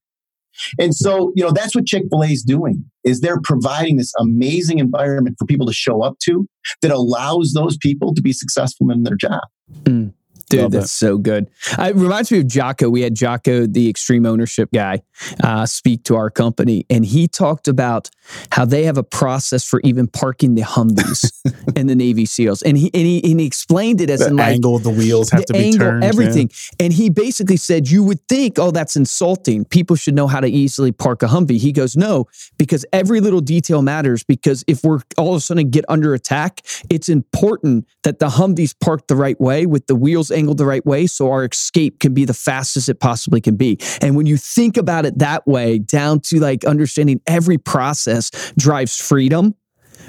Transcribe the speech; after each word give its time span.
And 0.79 0.95
so, 0.95 1.31
you 1.35 1.43
know, 1.43 1.51
that's 1.51 1.75
what 1.75 1.85
Chick-fil-A 1.85 2.27
is 2.27 2.43
doing 2.43 2.85
is 3.03 3.19
they're 3.19 3.41
providing 3.41 3.97
this 3.97 4.13
amazing 4.19 4.79
environment 4.79 5.35
for 5.37 5.45
people 5.45 5.65
to 5.65 5.73
show 5.73 6.01
up 6.01 6.17
to 6.23 6.47
that 6.81 6.91
allows 6.91 7.53
those 7.53 7.77
people 7.77 8.13
to 8.13 8.21
be 8.21 8.33
successful 8.33 8.89
in 8.91 9.03
their 9.03 9.15
job. 9.15 9.41
Mm. 9.83 10.13
Dude, 10.49 10.61
Love 10.61 10.71
that's 10.71 10.91
so 10.91 11.17
good. 11.17 11.49
It 11.79 11.95
reminds 11.95 12.31
me 12.31 12.39
of 12.39 12.47
Jocko. 12.47 12.89
We 12.89 13.01
had 13.01 13.15
Jocko, 13.15 13.65
the 13.65 13.89
extreme 13.89 14.25
ownership 14.25 14.69
guy, 14.73 15.01
uh, 15.43 15.65
speak 15.65 16.03
to 16.03 16.15
our 16.15 16.29
company, 16.29 16.85
and 16.89 17.05
he 17.05 17.27
talked 17.27 17.67
about 17.67 18.09
how 18.51 18.65
they 18.65 18.83
have 18.83 18.97
a 18.97 19.03
process 19.03 19.63
for 19.63 19.81
even 19.83 20.07
parking 20.07 20.55
the 20.55 20.61
Humvees 20.61 21.31
and 21.75 21.89
the 21.89 21.95
Navy 21.95 22.25
SEALs, 22.25 22.61
and 22.61 22.77
he 22.77 22.91
and 22.93 23.03
he, 23.03 23.23
and 23.31 23.39
he 23.39 23.45
explained 23.45 24.01
it 24.01 24.09
as 24.09 24.19
the 24.19 24.27
in 24.27 24.35
like 24.35 24.53
angle 24.55 24.75
of 24.75 24.83
the 24.83 24.89
wheels 24.89 25.29
have 25.31 25.41
the 25.41 25.47
to 25.47 25.53
be 25.53 25.65
angle, 25.65 25.79
turned, 25.79 26.03
everything. 26.03 26.49
Yeah. 26.49 26.85
And 26.85 26.93
he 26.93 27.09
basically 27.09 27.57
said, 27.57 27.89
you 27.89 28.03
would 28.03 28.25
think, 28.27 28.59
oh, 28.59 28.71
that's 28.71 28.95
insulting. 28.95 29.65
People 29.65 29.95
should 29.95 30.15
know 30.15 30.27
how 30.27 30.39
to 30.39 30.47
easily 30.47 30.91
park 30.91 31.23
a 31.23 31.27
Humvee. 31.27 31.57
He 31.57 31.71
goes, 31.71 31.95
no, 31.95 32.27
because 32.57 32.85
every 32.93 33.19
little 33.19 33.41
detail 33.41 33.81
matters. 33.81 34.23
Because 34.23 34.63
if 34.67 34.83
we're 34.83 34.99
all 35.17 35.31
of 35.31 35.37
a 35.37 35.41
sudden 35.41 35.69
get 35.69 35.85
under 35.89 36.13
attack, 36.13 36.61
it's 36.89 37.09
important 37.09 37.87
that 38.03 38.19
the 38.19 38.27
Humvees 38.27 38.75
parked 38.79 39.07
the 39.07 39.15
right 39.15 39.39
way 39.39 39.65
with 39.65 39.87
the 39.87 39.95
wheels 39.95 40.31
angled 40.35 40.57
the 40.57 40.65
right 40.65 40.85
way 40.85 41.07
so 41.07 41.31
our 41.31 41.45
escape 41.45 41.99
can 41.99 42.13
be 42.13 42.25
the 42.25 42.33
fastest 42.33 42.89
it 42.89 42.99
possibly 42.99 43.41
can 43.41 43.55
be. 43.55 43.77
And 44.01 44.15
when 44.15 44.25
you 44.25 44.37
think 44.37 44.77
about 44.77 45.05
it 45.05 45.17
that 45.19 45.47
way, 45.47 45.79
down 45.79 46.19
to 46.21 46.39
like 46.39 46.65
understanding 46.65 47.21
every 47.25 47.57
process 47.57 48.29
drives 48.57 48.99
freedom, 48.99 49.55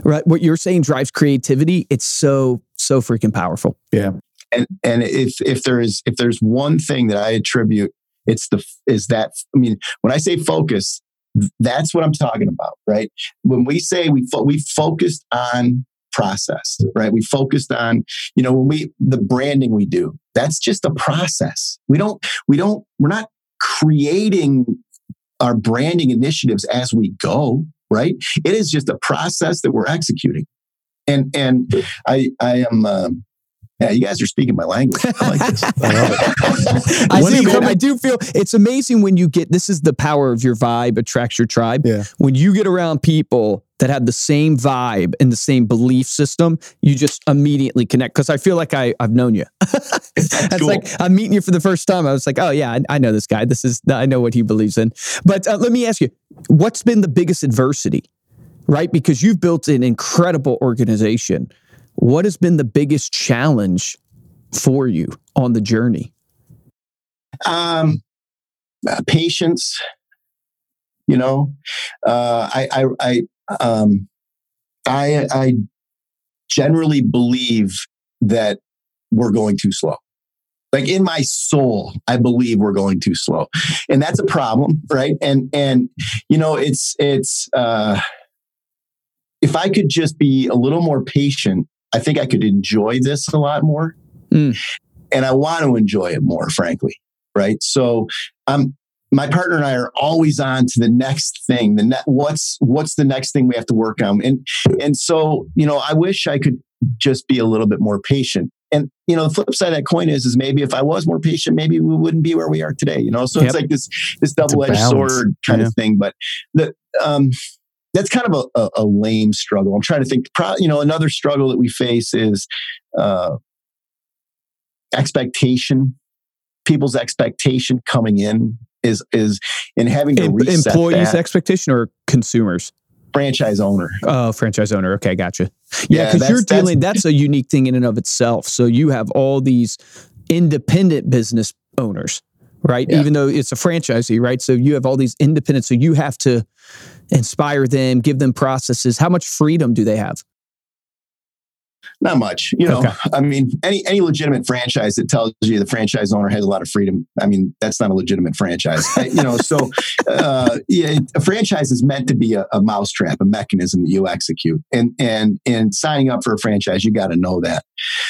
right? 0.04 0.26
What 0.26 0.42
you're 0.42 0.56
saying 0.56 0.82
drives 0.82 1.10
creativity. 1.10 1.86
It's 1.90 2.04
so, 2.04 2.62
so 2.76 3.00
freaking 3.00 3.32
powerful. 3.32 3.78
Yeah. 3.92 4.12
and 4.52 4.66
and 4.82 5.02
if 5.02 5.40
if 5.40 5.62
there 5.62 5.80
is 5.80 6.02
if 6.06 6.16
there's 6.16 6.38
one 6.40 6.78
thing 6.78 7.08
that 7.08 7.16
I 7.16 7.30
attribute, 7.30 7.92
it's 8.26 8.48
the 8.48 8.64
is 8.86 9.06
that 9.08 9.32
I 9.54 9.58
mean 9.58 9.78
when 10.02 10.12
I 10.12 10.18
say 10.18 10.36
focus, 10.36 11.00
that's 11.60 11.94
what 11.94 12.04
I'm 12.04 12.12
talking 12.12 12.48
about, 12.48 12.78
right? 12.86 13.10
When 13.42 13.64
we 13.64 13.78
say 13.78 14.08
we 14.08 14.26
fo- 14.30 14.44
we 14.44 14.58
focused 14.60 15.24
on 15.32 15.84
process, 16.16 16.78
right? 16.94 17.12
We 17.12 17.20
focused 17.22 17.70
on, 17.70 18.04
you 18.34 18.42
know, 18.42 18.52
when 18.52 18.68
we 18.68 18.92
the 18.98 19.18
branding 19.18 19.72
we 19.72 19.86
do, 19.86 20.18
that's 20.34 20.58
just 20.58 20.84
a 20.84 20.90
process. 20.90 21.78
We 21.88 21.98
don't 21.98 22.24
we 22.48 22.56
don't 22.56 22.84
we're 22.98 23.08
not 23.08 23.28
creating 23.60 24.64
our 25.40 25.54
branding 25.54 26.10
initiatives 26.10 26.64
as 26.64 26.94
we 26.94 27.10
go, 27.20 27.64
right? 27.90 28.14
It 28.44 28.54
is 28.54 28.70
just 28.70 28.88
a 28.88 28.98
process 29.02 29.60
that 29.60 29.72
we're 29.72 29.86
executing. 29.86 30.46
And 31.06 31.34
and 31.36 31.84
I 32.08 32.30
I 32.40 32.64
am 32.70 32.86
um, 32.86 33.24
yeah, 33.80 33.90
you 33.90 34.00
guys 34.00 34.22
are 34.22 34.26
speaking 34.26 34.56
my 34.56 34.64
language. 34.64 35.04
I 35.04 35.28
like 35.28 35.50
this. 35.50 35.62
I 35.64 35.70
love 35.70 36.10
it. 36.10 37.08
I, 37.10 37.42
do, 37.42 37.60
I 37.62 37.74
do 37.74 37.98
feel 37.98 38.16
it's 38.34 38.54
amazing 38.54 39.02
when 39.02 39.18
you 39.18 39.28
get 39.28 39.52
this 39.52 39.68
is 39.68 39.82
the 39.82 39.92
power 39.92 40.32
of 40.32 40.42
your 40.42 40.56
vibe 40.56 40.96
attracts 40.96 41.38
your 41.38 41.46
tribe. 41.46 41.84
Yeah. 41.84 42.04
When 42.16 42.34
you 42.34 42.54
get 42.54 42.66
around 42.66 43.02
people 43.02 43.64
that 43.78 43.90
have 43.90 44.06
the 44.06 44.12
same 44.12 44.56
vibe 44.56 45.12
and 45.20 45.30
the 45.30 45.36
same 45.36 45.66
belief 45.66 46.06
system, 46.06 46.58
you 46.80 46.94
just 46.94 47.22
immediately 47.28 47.84
connect. 47.84 48.14
Because 48.14 48.30
I 48.30 48.38
feel 48.38 48.56
like 48.56 48.72
I, 48.72 48.94
I've 48.98 49.10
known 49.10 49.34
you. 49.34 49.44
it's 50.16 50.58
cool. 50.58 50.66
like 50.66 50.88
I'm 50.98 51.14
meeting 51.14 51.34
you 51.34 51.42
for 51.42 51.50
the 51.50 51.60
first 51.60 51.86
time. 51.86 52.06
I 52.06 52.12
was 52.12 52.26
like, 52.26 52.38
oh 52.38 52.50
yeah, 52.50 52.72
I, 52.72 52.80
I 52.88 52.98
know 52.98 53.12
this 53.12 53.26
guy. 53.26 53.44
This 53.44 53.62
is 53.62 53.82
I 53.90 54.06
know 54.06 54.20
what 54.20 54.32
he 54.32 54.40
believes 54.40 54.78
in. 54.78 54.92
But 55.26 55.46
uh, 55.46 55.58
let 55.58 55.70
me 55.70 55.86
ask 55.86 56.00
you, 56.00 56.08
what's 56.48 56.82
been 56.82 57.02
the 57.02 57.08
biggest 57.08 57.42
adversity? 57.42 58.04
Right, 58.68 58.90
because 58.90 59.22
you've 59.22 59.40
built 59.40 59.68
an 59.68 59.84
incredible 59.84 60.58
organization 60.60 61.52
what 61.96 62.24
has 62.24 62.36
been 62.36 62.56
the 62.56 62.64
biggest 62.64 63.12
challenge 63.12 63.96
for 64.52 64.86
you 64.86 65.08
on 65.34 65.52
the 65.52 65.60
journey? 65.60 66.12
Um, 67.44 68.02
uh, 68.88 69.02
patience. 69.06 69.78
You 71.08 71.16
know, 71.16 71.54
uh, 72.04 72.50
I, 72.52 72.68
I, 72.72 72.84
I, 73.00 73.22
um, 73.60 74.08
I, 74.88 75.26
I 75.30 75.54
generally 76.48 77.00
believe 77.00 77.76
that 78.20 78.58
we're 79.12 79.30
going 79.30 79.56
too 79.56 79.70
slow. 79.70 79.96
Like 80.72 80.88
in 80.88 81.04
my 81.04 81.20
soul, 81.22 81.92
I 82.08 82.16
believe 82.16 82.58
we're 82.58 82.72
going 82.72 82.98
too 83.00 83.14
slow, 83.14 83.46
and 83.88 84.02
that's 84.02 84.18
a 84.18 84.24
problem, 84.24 84.82
right? 84.90 85.14
And 85.22 85.48
and 85.52 85.88
you 86.28 86.38
know, 86.38 86.56
it's 86.56 86.94
it's. 86.98 87.48
Uh, 87.52 88.00
if 89.42 89.54
I 89.54 89.68
could 89.68 89.88
just 89.88 90.18
be 90.18 90.48
a 90.48 90.54
little 90.54 90.82
more 90.82 91.04
patient 91.04 91.68
I 91.94 91.98
think 91.98 92.18
I 92.18 92.26
could 92.26 92.44
enjoy 92.44 92.98
this 93.00 93.28
a 93.28 93.38
lot 93.38 93.62
more. 93.62 93.96
Mm. 94.30 94.56
And 95.12 95.24
I 95.24 95.32
want 95.32 95.64
to 95.64 95.76
enjoy 95.76 96.12
it 96.12 96.22
more, 96.22 96.50
frankly. 96.50 96.96
Right. 97.34 97.62
So 97.62 98.06
I'm 98.46 98.76
my 99.12 99.28
partner 99.28 99.56
and 99.56 99.64
I 99.64 99.74
are 99.76 99.92
always 99.94 100.40
on 100.40 100.66
to 100.66 100.80
the 100.80 100.88
next 100.88 101.44
thing. 101.46 101.76
The 101.76 101.84
ne- 101.84 102.02
what's 102.06 102.56
what's 102.60 102.94
the 102.96 103.04
next 103.04 103.32
thing 103.32 103.46
we 103.46 103.54
have 103.54 103.66
to 103.66 103.74
work 103.74 104.02
on? 104.02 104.22
And 104.22 104.46
and 104.80 104.96
so, 104.96 105.46
you 105.54 105.66
know, 105.66 105.78
I 105.78 105.92
wish 105.92 106.26
I 106.26 106.38
could 106.38 106.60
just 106.98 107.26
be 107.28 107.38
a 107.38 107.44
little 107.44 107.66
bit 107.66 107.80
more 107.80 108.00
patient. 108.00 108.50
And 108.72 108.90
you 109.06 109.14
know, 109.14 109.28
the 109.28 109.34
flip 109.34 109.54
side 109.54 109.68
of 109.68 109.74
that 109.74 109.86
coin 109.86 110.08
is 110.08 110.26
is 110.26 110.36
maybe 110.36 110.62
if 110.62 110.74
I 110.74 110.82
was 110.82 111.06
more 111.06 111.20
patient, 111.20 111.56
maybe 111.56 111.80
we 111.80 111.94
wouldn't 111.96 112.24
be 112.24 112.34
where 112.34 112.48
we 112.48 112.62
are 112.62 112.74
today. 112.74 112.98
You 112.98 113.10
know, 113.10 113.26
so 113.26 113.40
yep. 113.40 113.46
it's 113.46 113.54
like 113.54 113.68
this 113.68 113.88
this 114.20 114.32
double 114.32 114.64
edged 114.64 114.80
sword 114.80 115.36
kind 115.46 115.60
yeah. 115.60 115.68
of 115.68 115.74
thing. 115.74 115.96
But 115.98 116.14
the 116.52 116.74
um 117.02 117.30
that's 117.96 118.10
kind 118.10 118.26
of 118.26 118.46
a, 118.54 118.60
a, 118.60 118.70
a, 118.82 118.84
lame 118.84 119.32
struggle. 119.32 119.74
I'm 119.74 119.80
trying 119.80 120.02
to 120.02 120.08
think. 120.08 120.26
You 120.58 120.68
know, 120.68 120.80
another 120.80 121.08
struggle 121.08 121.48
that 121.48 121.58
we 121.58 121.68
face 121.68 122.14
is 122.14 122.46
uh, 122.98 123.36
expectation. 124.94 125.96
People's 126.64 126.96
expectation 126.96 127.80
coming 127.86 128.18
in 128.18 128.58
is 128.82 129.02
is 129.12 129.40
in 129.76 129.86
having 129.86 130.16
to 130.16 130.24
Em- 130.24 130.34
reset 130.34 130.66
employees' 130.66 131.12
that. 131.12 131.18
expectation 131.18 131.72
or 131.72 131.90
consumers. 132.06 132.72
Franchise 133.12 133.60
owner. 133.60 133.88
Oh, 134.04 134.30
franchise 134.32 134.72
owner. 134.72 134.92
Okay, 134.94 135.14
gotcha. 135.14 135.50
Yeah, 135.88 136.12
because 136.12 136.28
yeah, 136.28 136.34
you're 136.34 136.42
dealing. 136.42 136.80
That's, 136.80 137.02
that's 137.02 137.04
a 137.06 137.12
unique 137.12 137.48
thing 137.48 137.66
in 137.66 137.74
and 137.74 137.86
of 137.86 137.96
itself. 137.96 138.46
So 138.46 138.66
you 138.66 138.90
have 138.90 139.10
all 139.12 139.40
these 139.40 139.78
independent 140.28 141.08
business 141.08 141.54
owners 141.78 142.22
right? 142.62 142.86
Yeah. 142.90 143.00
Even 143.00 143.12
though 143.12 143.28
it's 143.28 143.52
a 143.52 143.54
franchisee, 143.54 144.20
right? 144.20 144.42
So 144.42 144.52
you 144.52 144.74
have 144.74 144.86
all 144.86 144.96
these 144.96 145.14
independent. 145.20 145.64
So 145.64 145.74
you 145.74 145.94
have 145.94 146.18
to 146.18 146.44
inspire 147.10 147.66
them, 147.66 148.00
give 148.00 148.18
them 148.18 148.32
processes? 148.32 148.98
How 148.98 149.08
much 149.08 149.26
freedom 149.26 149.74
do 149.74 149.84
they 149.84 149.96
have? 149.96 150.22
Not 152.00 152.18
much, 152.18 152.52
you 152.58 152.68
know. 152.68 152.80
Okay. 152.80 152.92
I 153.12 153.20
mean, 153.20 153.50
any 153.62 153.86
any 153.86 154.00
legitimate 154.00 154.46
franchise 154.46 154.96
that 154.96 155.08
tells 155.08 155.32
you 155.40 155.58
the 155.58 155.66
franchise 155.66 156.12
owner 156.12 156.28
has 156.28 156.44
a 156.44 156.48
lot 156.48 156.60
of 156.60 156.68
freedom. 156.68 157.06
I 157.20 157.26
mean, 157.26 157.54
that's 157.60 157.80
not 157.80 157.90
a 157.90 157.94
legitimate 157.94 158.36
franchise, 158.36 158.86
you 158.96 159.22
know. 159.22 159.38
So, 159.46 159.70
uh, 160.08 160.58
yeah, 160.66 160.98
a 161.14 161.20
franchise 161.20 161.70
is 161.70 161.84
meant 161.84 162.08
to 162.08 162.16
be 162.16 162.34
a, 162.34 162.46
a 162.52 162.60
mousetrap, 162.60 163.18
a 163.20 163.24
mechanism 163.24 163.84
that 163.84 163.90
you 163.90 164.08
execute, 164.08 164.60
and 164.72 164.92
and 164.98 165.38
and 165.46 165.72
signing 165.72 166.10
up 166.10 166.24
for 166.24 166.34
a 166.34 166.38
franchise, 166.38 166.84
you 166.84 166.92
got 166.92 167.08
to 167.08 167.16
know 167.16 167.40
that. 167.42 167.64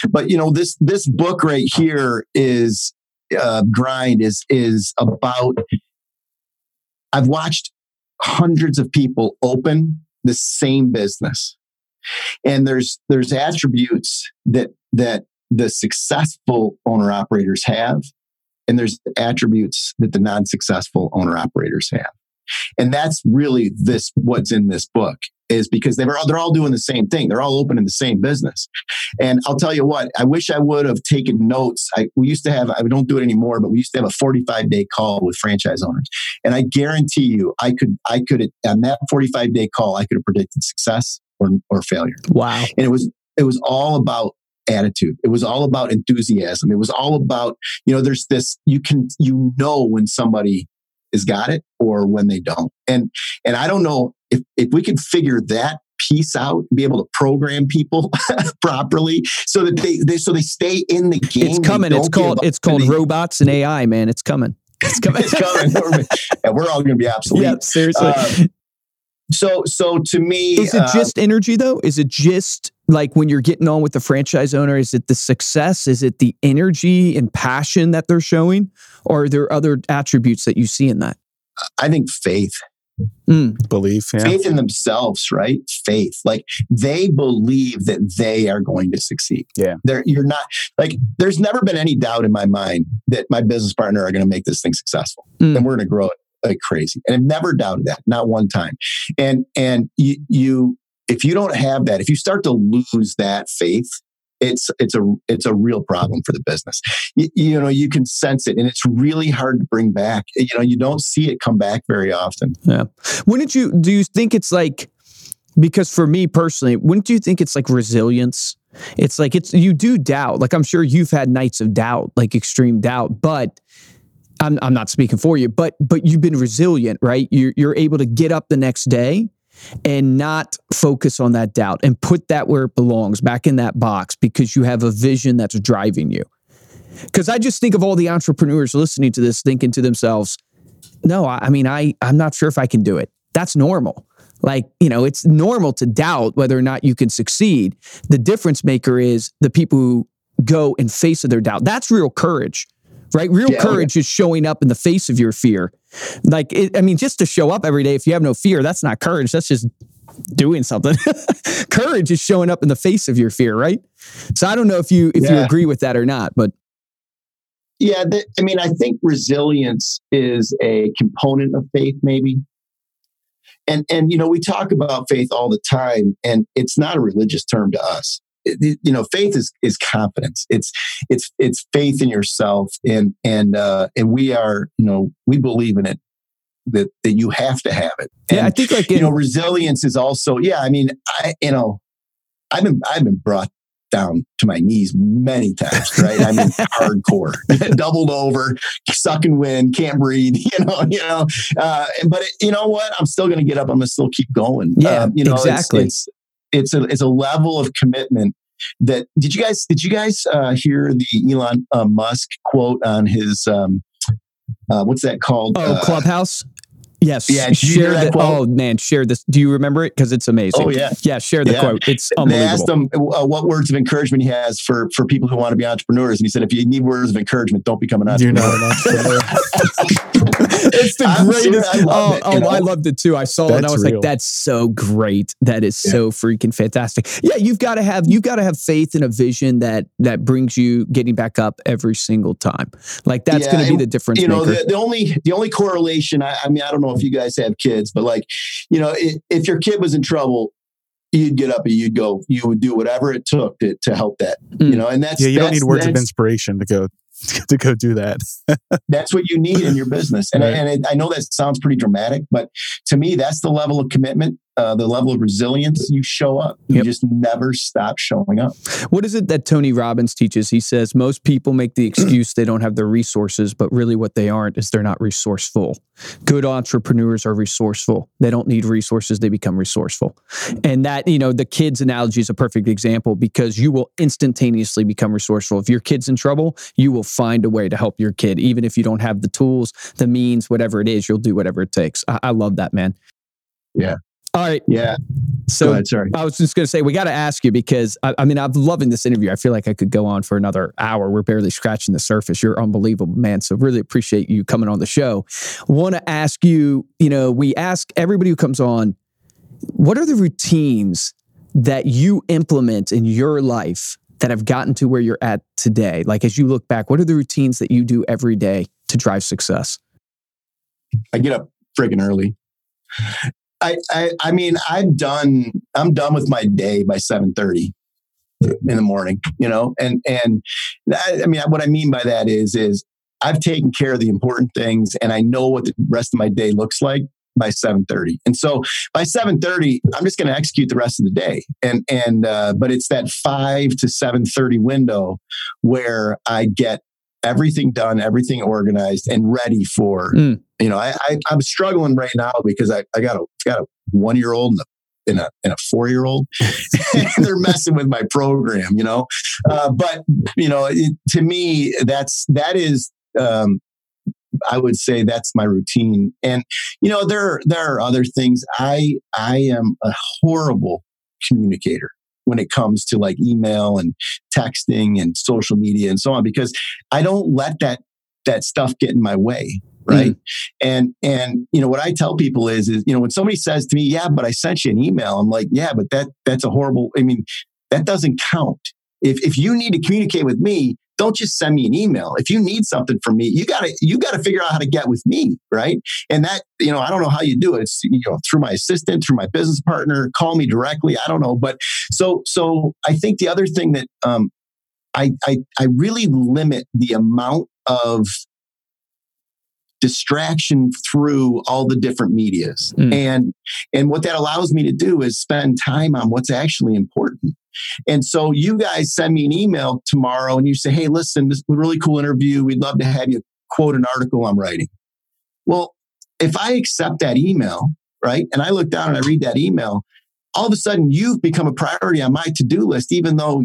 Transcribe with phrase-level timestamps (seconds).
[0.09, 2.94] But you know, this this book right here is
[3.38, 5.59] uh, grind is is about.
[7.12, 7.72] I've watched
[8.22, 11.57] hundreds of people open the same business.
[12.44, 18.02] And there's there's attributes that that the successful owner operators have
[18.68, 22.11] and there's attributes that the non-successful owner operators have.
[22.79, 26.72] And that's really this what's in this book is because they're all, they're all doing
[26.72, 27.28] the same thing.
[27.28, 28.68] They're all opening the same business.
[29.20, 31.88] And I'll tell you what, I wish I would have taken notes.
[31.96, 34.06] I, we used to have, I don't do it anymore, but we used to have
[34.06, 36.09] a 45 day call with franchise owners.
[36.44, 40.16] And I guarantee you, I could, I could, on that 45 day call, I could
[40.16, 42.16] have predicted success or, or failure.
[42.28, 42.64] Wow.
[42.76, 44.35] And it was, it was all about
[44.68, 45.16] attitude.
[45.22, 46.72] It was all about enthusiasm.
[46.72, 50.66] It was all about, you know, there's this, you can, you know, when somebody
[51.12, 52.72] has got it or when they don't.
[52.88, 53.11] And,
[53.44, 57.08] and I don't know if, if we could figure that piece out be able to
[57.12, 58.10] program people
[58.60, 61.92] properly so that they, they so they stay in the game it's coming.
[61.92, 64.08] it's called it's called robots and ai man.
[64.08, 64.54] It's coming.
[64.82, 65.22] It's coming.
[65.24, 66.06] It's coming.
[66.44, 67.44] And we're all going to be obsolete.
[67.44, 68.12] Yeah seriously.
[68.14, 68.44] Uh,
[69.32, 71.80] so so to me is it uh, just energy though?
[71.82, 75.14] Is it just like when you're getting on with the franchise owner is it the
[75.14, 75.86] success?
[75.86, 78.70] Is it the energy and passion that they're showing?
[79.04, 81.16] Or are there other attributes that you see in that?
[81.78, 82.52] I think faith
[83.28, 83.68] Mm.
[83.68, 84.20] Belief, yeah.
[84.20, 85.61] faith in themselves, right?
[85.85, 89.46] Faith, like they believe that they are going to succeed.
[89.56, 90.46] Yeah, They're, you're not
[90.78, 90.96] like.
[91.18, 94.28] There's never been any doubt in my mind that my business partner are going to
[94.28, 95.56] make this thing successful, mm.
[95.56, 97.02] and we're going to grow it like crazy.
[97.06, 98.76] And I've never doubted that, not one time.
[99.18, 100.78] And and you, you,
[101.09, 103.88] if you don't have that, if you start to lose that faith,
[104.40, 106.81] it's it's a it's a real problem for the business.
[107.14, 110.26] You, you, know, you can sense it, and it's really hard to bring back.
[110.34, 112.55] You know, you don't see it come back very often.
[112.62, 112.84] Yeah.
[113.26, 113.72] Wouldn't you?
[113.72, 114.91] Do you think it's like?
[115.59, 118.57] Because for me personally, wouldn't you think it's like resilience?
[118.99, 120.39] It's like it's you do doubt.
[120.39, 123.61] Like I'm sure you've had nights of doubt, like extreme doubt, but.
[124.39, 127.26] I'm, I'm not speaking for you, but but you've been resilient, right?
[127.30, 129.30] You're you're able to get up the next day
[129.84, 133.78] and not focus on that doubt and put that where it belongs back in that
[133.78, 136.22] box because you have a vision that's driving you
[137.04, 140.36] Because I just think of all the entrepreneurs listening to this, thinking to themselves,
[141.04, 143.11] no, I, I mean, I, I'm not sure if I can do it.
[143.32, 144.07] That's normal.
[144.42, 147.76] Like, you know, it's normal to doubt whether or not you can succeed.
[148.09, 150.09] The difference maker is the people who
[150.44, 151.64] go in face of their doubt.
[151.64, 152.66] That's real courage,
[153.14, 153.30] right?
[153.30, 154.00] Real yeah, oh, courage yeah.
[154.00, 155.72] is showing up in the face of your fear.
[156.24, 158.62] Like, it, I mean, just to show up every day, if you have no fear,
[158.62, 159.32] that's not courage.
[159.32, 159.66] That's just
[160.34, 160.94] doing something.
[161.70, 163.80] courage is showing up in the face of your fear, right?
[164.34, 165.38] So I don't know if you if yeah.
[165.38, 166.52] you agree with that or not, but
[167.78, 172.38] yeah, the, I mean, I think resilience is a component of faith, maybe.
[173.66, 177.00] And and you know, we talk about faith all the time, and it's not a
[177.00, 178.20] religious term to us
[178.61, 180.72] you know faith is is confidence it's
[181.11, 185.76] it's it's faith in yourself and and uh and we are you know we believe
[185.76, 185.99] in it
[186.66, 189.84] that that you have to have it and, yeah i think like you know resilience
[189.84, 190.90] is also yeah i mean
[191.20, 191.80] i you know
[192.51, 193.49] i've been i've been brought
[193.90, 196.20] down to my knees many times, right?
[196.20, 197.34] I mean, hardcore,
[197.76, 198.57] doubled over,
[198.90, 201.26] sucking wind, can't breathe, you know, you know.
[201.57, 202.92] Uh, but it, you know what?
[202.99, 203.68] I'm still going to get up.
[203.68, 204.74] I'm going to still keep going.
[204.76, 205.84] Yeah, um, you know, exactly.
[205.84, 206.09] It's,
[206.53, 208.34] it's, it's a it's a level of commitment
[208.80, 213.07] that did you guys did you guys uh, hear the Elon uh, Musk quote on
[213.07, 213.82] his um,
[214.70, 215.57] uh, what's that called?
[215.59, 216.42] Oh, uh, Clubhouse.
[217.01, 217.30] Yes.
[217.30, 217.53] Yeah.
[217.53, 219.22] Share the, oh man, share this.
[219.24, 219.94] Do you remember it?
[219.94, 220.64] Because it's amazing.
[220.64, 220.92] Oh yeah.
[221.03, 221.18] Yeah.
[221.18, 221.61] Share the yeah.
[221.61, 221.86] quote.
[221.86, 222.47] It's unbelievable.
[222.47, 225.53] They asked him uh, what words of encouragement he has for for people who want
[225.53, 228.09] to be entrepreneurs, and he said, "If you need words of encouragement, don't become an
[228.09, 230.12] entrepreneur." You're not an entrepreneur.
[230.64, 231.74] it's the I'm greatest.
[231.74, 233.16] I oh, it, oh I loved it too.
[233.16, 233.59] I saw that's it.
[233.59, 233.94] and I was real.
[233.94, 235.34] like, "That's so great.
[235.40, 235.92] That is yeah.
[235.92, 239.09] so freaking fantastic." Yeah, you've got to have you've got to have faith in a
[239.09, 242.70] vision that that brings you getting back up every single time.
[243.04, 244.20] Like that's yeah, going to be the difference.
[244.20, 246.22] You know, the, the, only the only correlation.
[246.22, 248.24] I, I mean, I don't know if you guys have kids, but like,
[248.70, 250.52] you know, if, if your kid was in trouble,
[251.12, 254.18] you'd get up and you'd go, you would do whatever it took to, to help
[254.18, 254.70] that, mm.
[254.70, 256.88] you know, and that's, yeah, you that's, don't need words of inspiration to go,
[257.48, 258.18] to go do that.
[258.88, 260.32] that's what you need in your business.
[260.32, 260.54] And, right.
[260.54, 262.50] and it, I know that sounds pretty dramatic, but
[262.86, 266.59] to me, that's the level of commitment uh, the level of resilience, you show up.
[266.68, 266.84] You yep.
[266.84, 268.52] just never stop showing up.
[268.90, 270.48] What is it that Tony Robbins teaches?
[270.48, 274.14] He says most people make the excuse they don't have the resources, but really what
[274.14, 275.76] they aren't is they're not resourceful.
[276.24, 278.09] Good entrepreneurs are resourceful.
[278.20, 280.16] They don't need resources, they become resourceful.
[280.64, 284.84] And that, you know, the kids analogy is a perfect example because you will instantaneously
[284.84, 285.59] become resourceful.
[285.59, 288.38] If your kid's in trouble, you will find a way to help your kid.
[288.38, 291.62] Even if you don't have the tools, the means, whatever it is, you'll do whatever
[291.62, 292.04] it takes.
[292.09, 292.94] I, I love that, man.
[293.74, 293.96] Yeah.
[294.37, 294.62] All right.
[294.68, 294.97] Yeah.
[295.49, 296.11] So ahead, sorry.
[296.14, 298.37] I was just going to say, we got to ask you because I, I, mean,
[298.37, 299.30] I'm loving this interview.
[299.30, 301.09] I feel like I could go on for another hour.
[301.09, 302.43] We're barely scratching the surface.
[302.43, 303.41] You're unbelievable, man.
[303.41, 305.24] So really appreciate you coming on the show.
[305.68, 308.95] Want to ask you, you know, we ask everybody who comes on,
[309.72, 311.14] what are the routines
[311.55, 316.03] that you implement in your life that have gotten to where you're at today?
[316.05, 318.99] Like, as you look back, what are the routines that you do every day to
[318.99, 319.78] drive success?
[321.14, 321.49] I get up
[321.80, 322.37] freaking early.
[323.61, 325.52] I, I, I mean, I'm done.
[325.74, 327.72] I'm done with my day by seven thirty
[328.42, 329.20] in the morning.
[329.38, 330.42] You know, and and
[330.92, 332.84] I, I mean, what I mean by that is is
[333.22, 336.28] I've taken care of the important things, and I know what the rest of my
[336.28, 337.02] day looks like
[337.38, 338.18] by 7:30.
[338.26, 341.44] And so by 7:30, I'm just going to execute the rest of the day.
[341.62, 345.18] And and uh, but it's that 5 to 7:30 window
[345.61, 346.80] where I get
[347.27, 350.41] everything done, everything organized and ready for, mm.
[350.61, 353.64] you know, I, I, am struggling right now because I, I got a, got a
[353.91, 354.64] one year old and a,
[355.09, 356.27] and a, and a four year old
[356.95, 359.07] and they're messing with my program, you know?
[359.51, 360.03] Uh, but,
[360.37, 363.61] you know, it, to me, that's, that is, um,
[364.51, 366.12] I would say that's my routine.
[366.22, 366.45] And,
[366.81, 368.45] you know, there, there are other things.
[368.59, 370.85] I, I am a horrible
[371.27, 371.91] communicator
[372.27, 373.95] when it comes to like email and
[374.37, 376.53] texting and social media and so on because
[376.93, 377.81] I don't let that
[378.27, 380.20] that stuff get in my way right mm.
[380.61, 383.66] and and you know what i tell people is is you know when somebody says
[383.66, 386.45] to me yeah but i sent you an email i'm like yeah but that that's
[386.45, 387.24] a horrible i mean
[387.70, 388.59] that doesn't count
[389.01, 392.14] if if you need to communicate with me don't just send me an email.
[392.18, 394.88] If you need something from me, you gotta you gotta figure out how to get
[394.88, 395.78] with me, right?
[396.11, 397.62] And that you know I don't know how you do it.
[397.62, 400.97] It's you know through my assistant, through my business partner, call me directly.
[400.97, 401.59] I don't know, but
[401.90, 404.30] so so I think the other thing that um,
[404.94, 408.07] I I I really limit the amount of
[409.80, 412.92] distraction through all the different medias mm.
[412.94, 413.34] and
[413.74, 417.34] and what that allows me to do is spend time on what's actually important
[417.86, 421.38] and so you guys send me an email tomorrow and you say, hey, listen, this
[421.38, 422.44] is a really cool interview.
[422.44, 424.68] We'd love to have you quote an article I'm writing.
[425.44, 425.74] Well,
[426.18, 427.70] if I accept that email,
[428.04, 429.84] right, and I look down and I read that email,
[430.34, 433.42] all of a sudden you've become a priority on my to do list, even though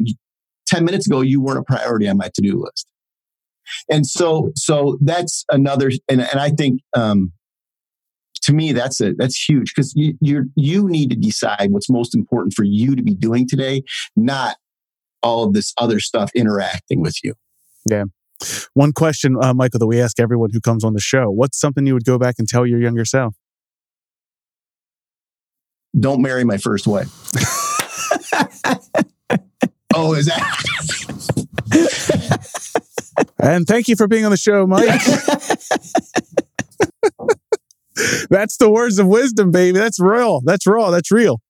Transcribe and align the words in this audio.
10 0.68 0.86
minutes 0.86 1.07
ago 1.07 1.22
you 1.22 1.41
weren't 1.41 1.59
a 1.59 1.64
priority 1.64 2.07
on 2.07 2.18
my 2.18 2.30
to 2.34 2.41
do 2.41 2.62
list. 2.62 2.88
And 3.89 4.05
so, 4.05 4.51
so 4.55 4.97
that's 5.01 5.45
another, 5.49 5.91
and, 6.09 6.22
and 6.22 6.39
I 6.39 6.49
think, 6.49 6.82
um, 6.95 7.32
to 8.44 8.54
me, 8.54 8.72
that's 8.74 9.00
a, 9.02 9.14
that's 9.14 9.42
huge 9.42 9.74
because 9.76 9.94
you, 9.96 10.18
you 10.20 10.52
you 10.56 10.88
need 10.88 11.10
to 11.12 11.16
decide 11.16 11.68
what's 11.70 11.89
most 11.89 12.16
important 12.16 12.54
for 12.54 12.64
you 12.64 12.96
to 12.96 13.04
be 13.04 13.14
doing 13.14 13.48
today, 13.48 13.84
not 14.16 14.58
all 15.24 15.44
of 15.44 15.54
this 15.54 15.74
other 15.78 16.00
stuff 16.00 16.32
interacting 16.34 17.02
with 17.02 17.24
you. 17.24 17.36
Yeah. 17.89 18.06
One 18.74 18.92
question, 18.92 19.38
uh, 19.39 19.54
Michael, 19.54 19.80
that 19.80 19.88
we 19.88 20.02
ask 20.02 20.20
everyone 20.20 20.50
who 20.52 20.60
comes 20.60 20.84
on 20.84 20.94
the 20.94 21.00
show: 21.00 21.30
What's 21.30 21.60
something 21.60 21.86
you 21.86 21.94
would 21.94 22.06
go 22.06 22.18
back 22.18 22.36
and 22.39 22.48
tell 22.48 22.66
your 22.66 22.82
younger 22.82 23.06
self? 23.06 23.36
Don't 26.00 26.22
marry 26.22 26.44
my 26.44 26.58
first 26.58 26.88
wife. 26.88 27.10
oh, 29.94 30.14
is 30.14 30.26
that? 30.26 30.42
and 33.39 33.68
thank 33.68 33.88
you 33.88 33.96
for 33.96 34.08
being 34.08 34.26
on 34.26 34.32
the 34.32 34.38
show, 34.38 34.66
Mike. 34.66 34.89
That's 38.30 38.58
the 38.58 38.70
words 38.70 38.99
of 38.99 39.08
wisdom, 39.08 39.52
baby. 39.52 39.78
That's 39.78 39.99
real. 39.99 40.41
That's 40.45 40.66
raw. 40.68 40.89
That's 40.89 41.12
real. 41.12 41.41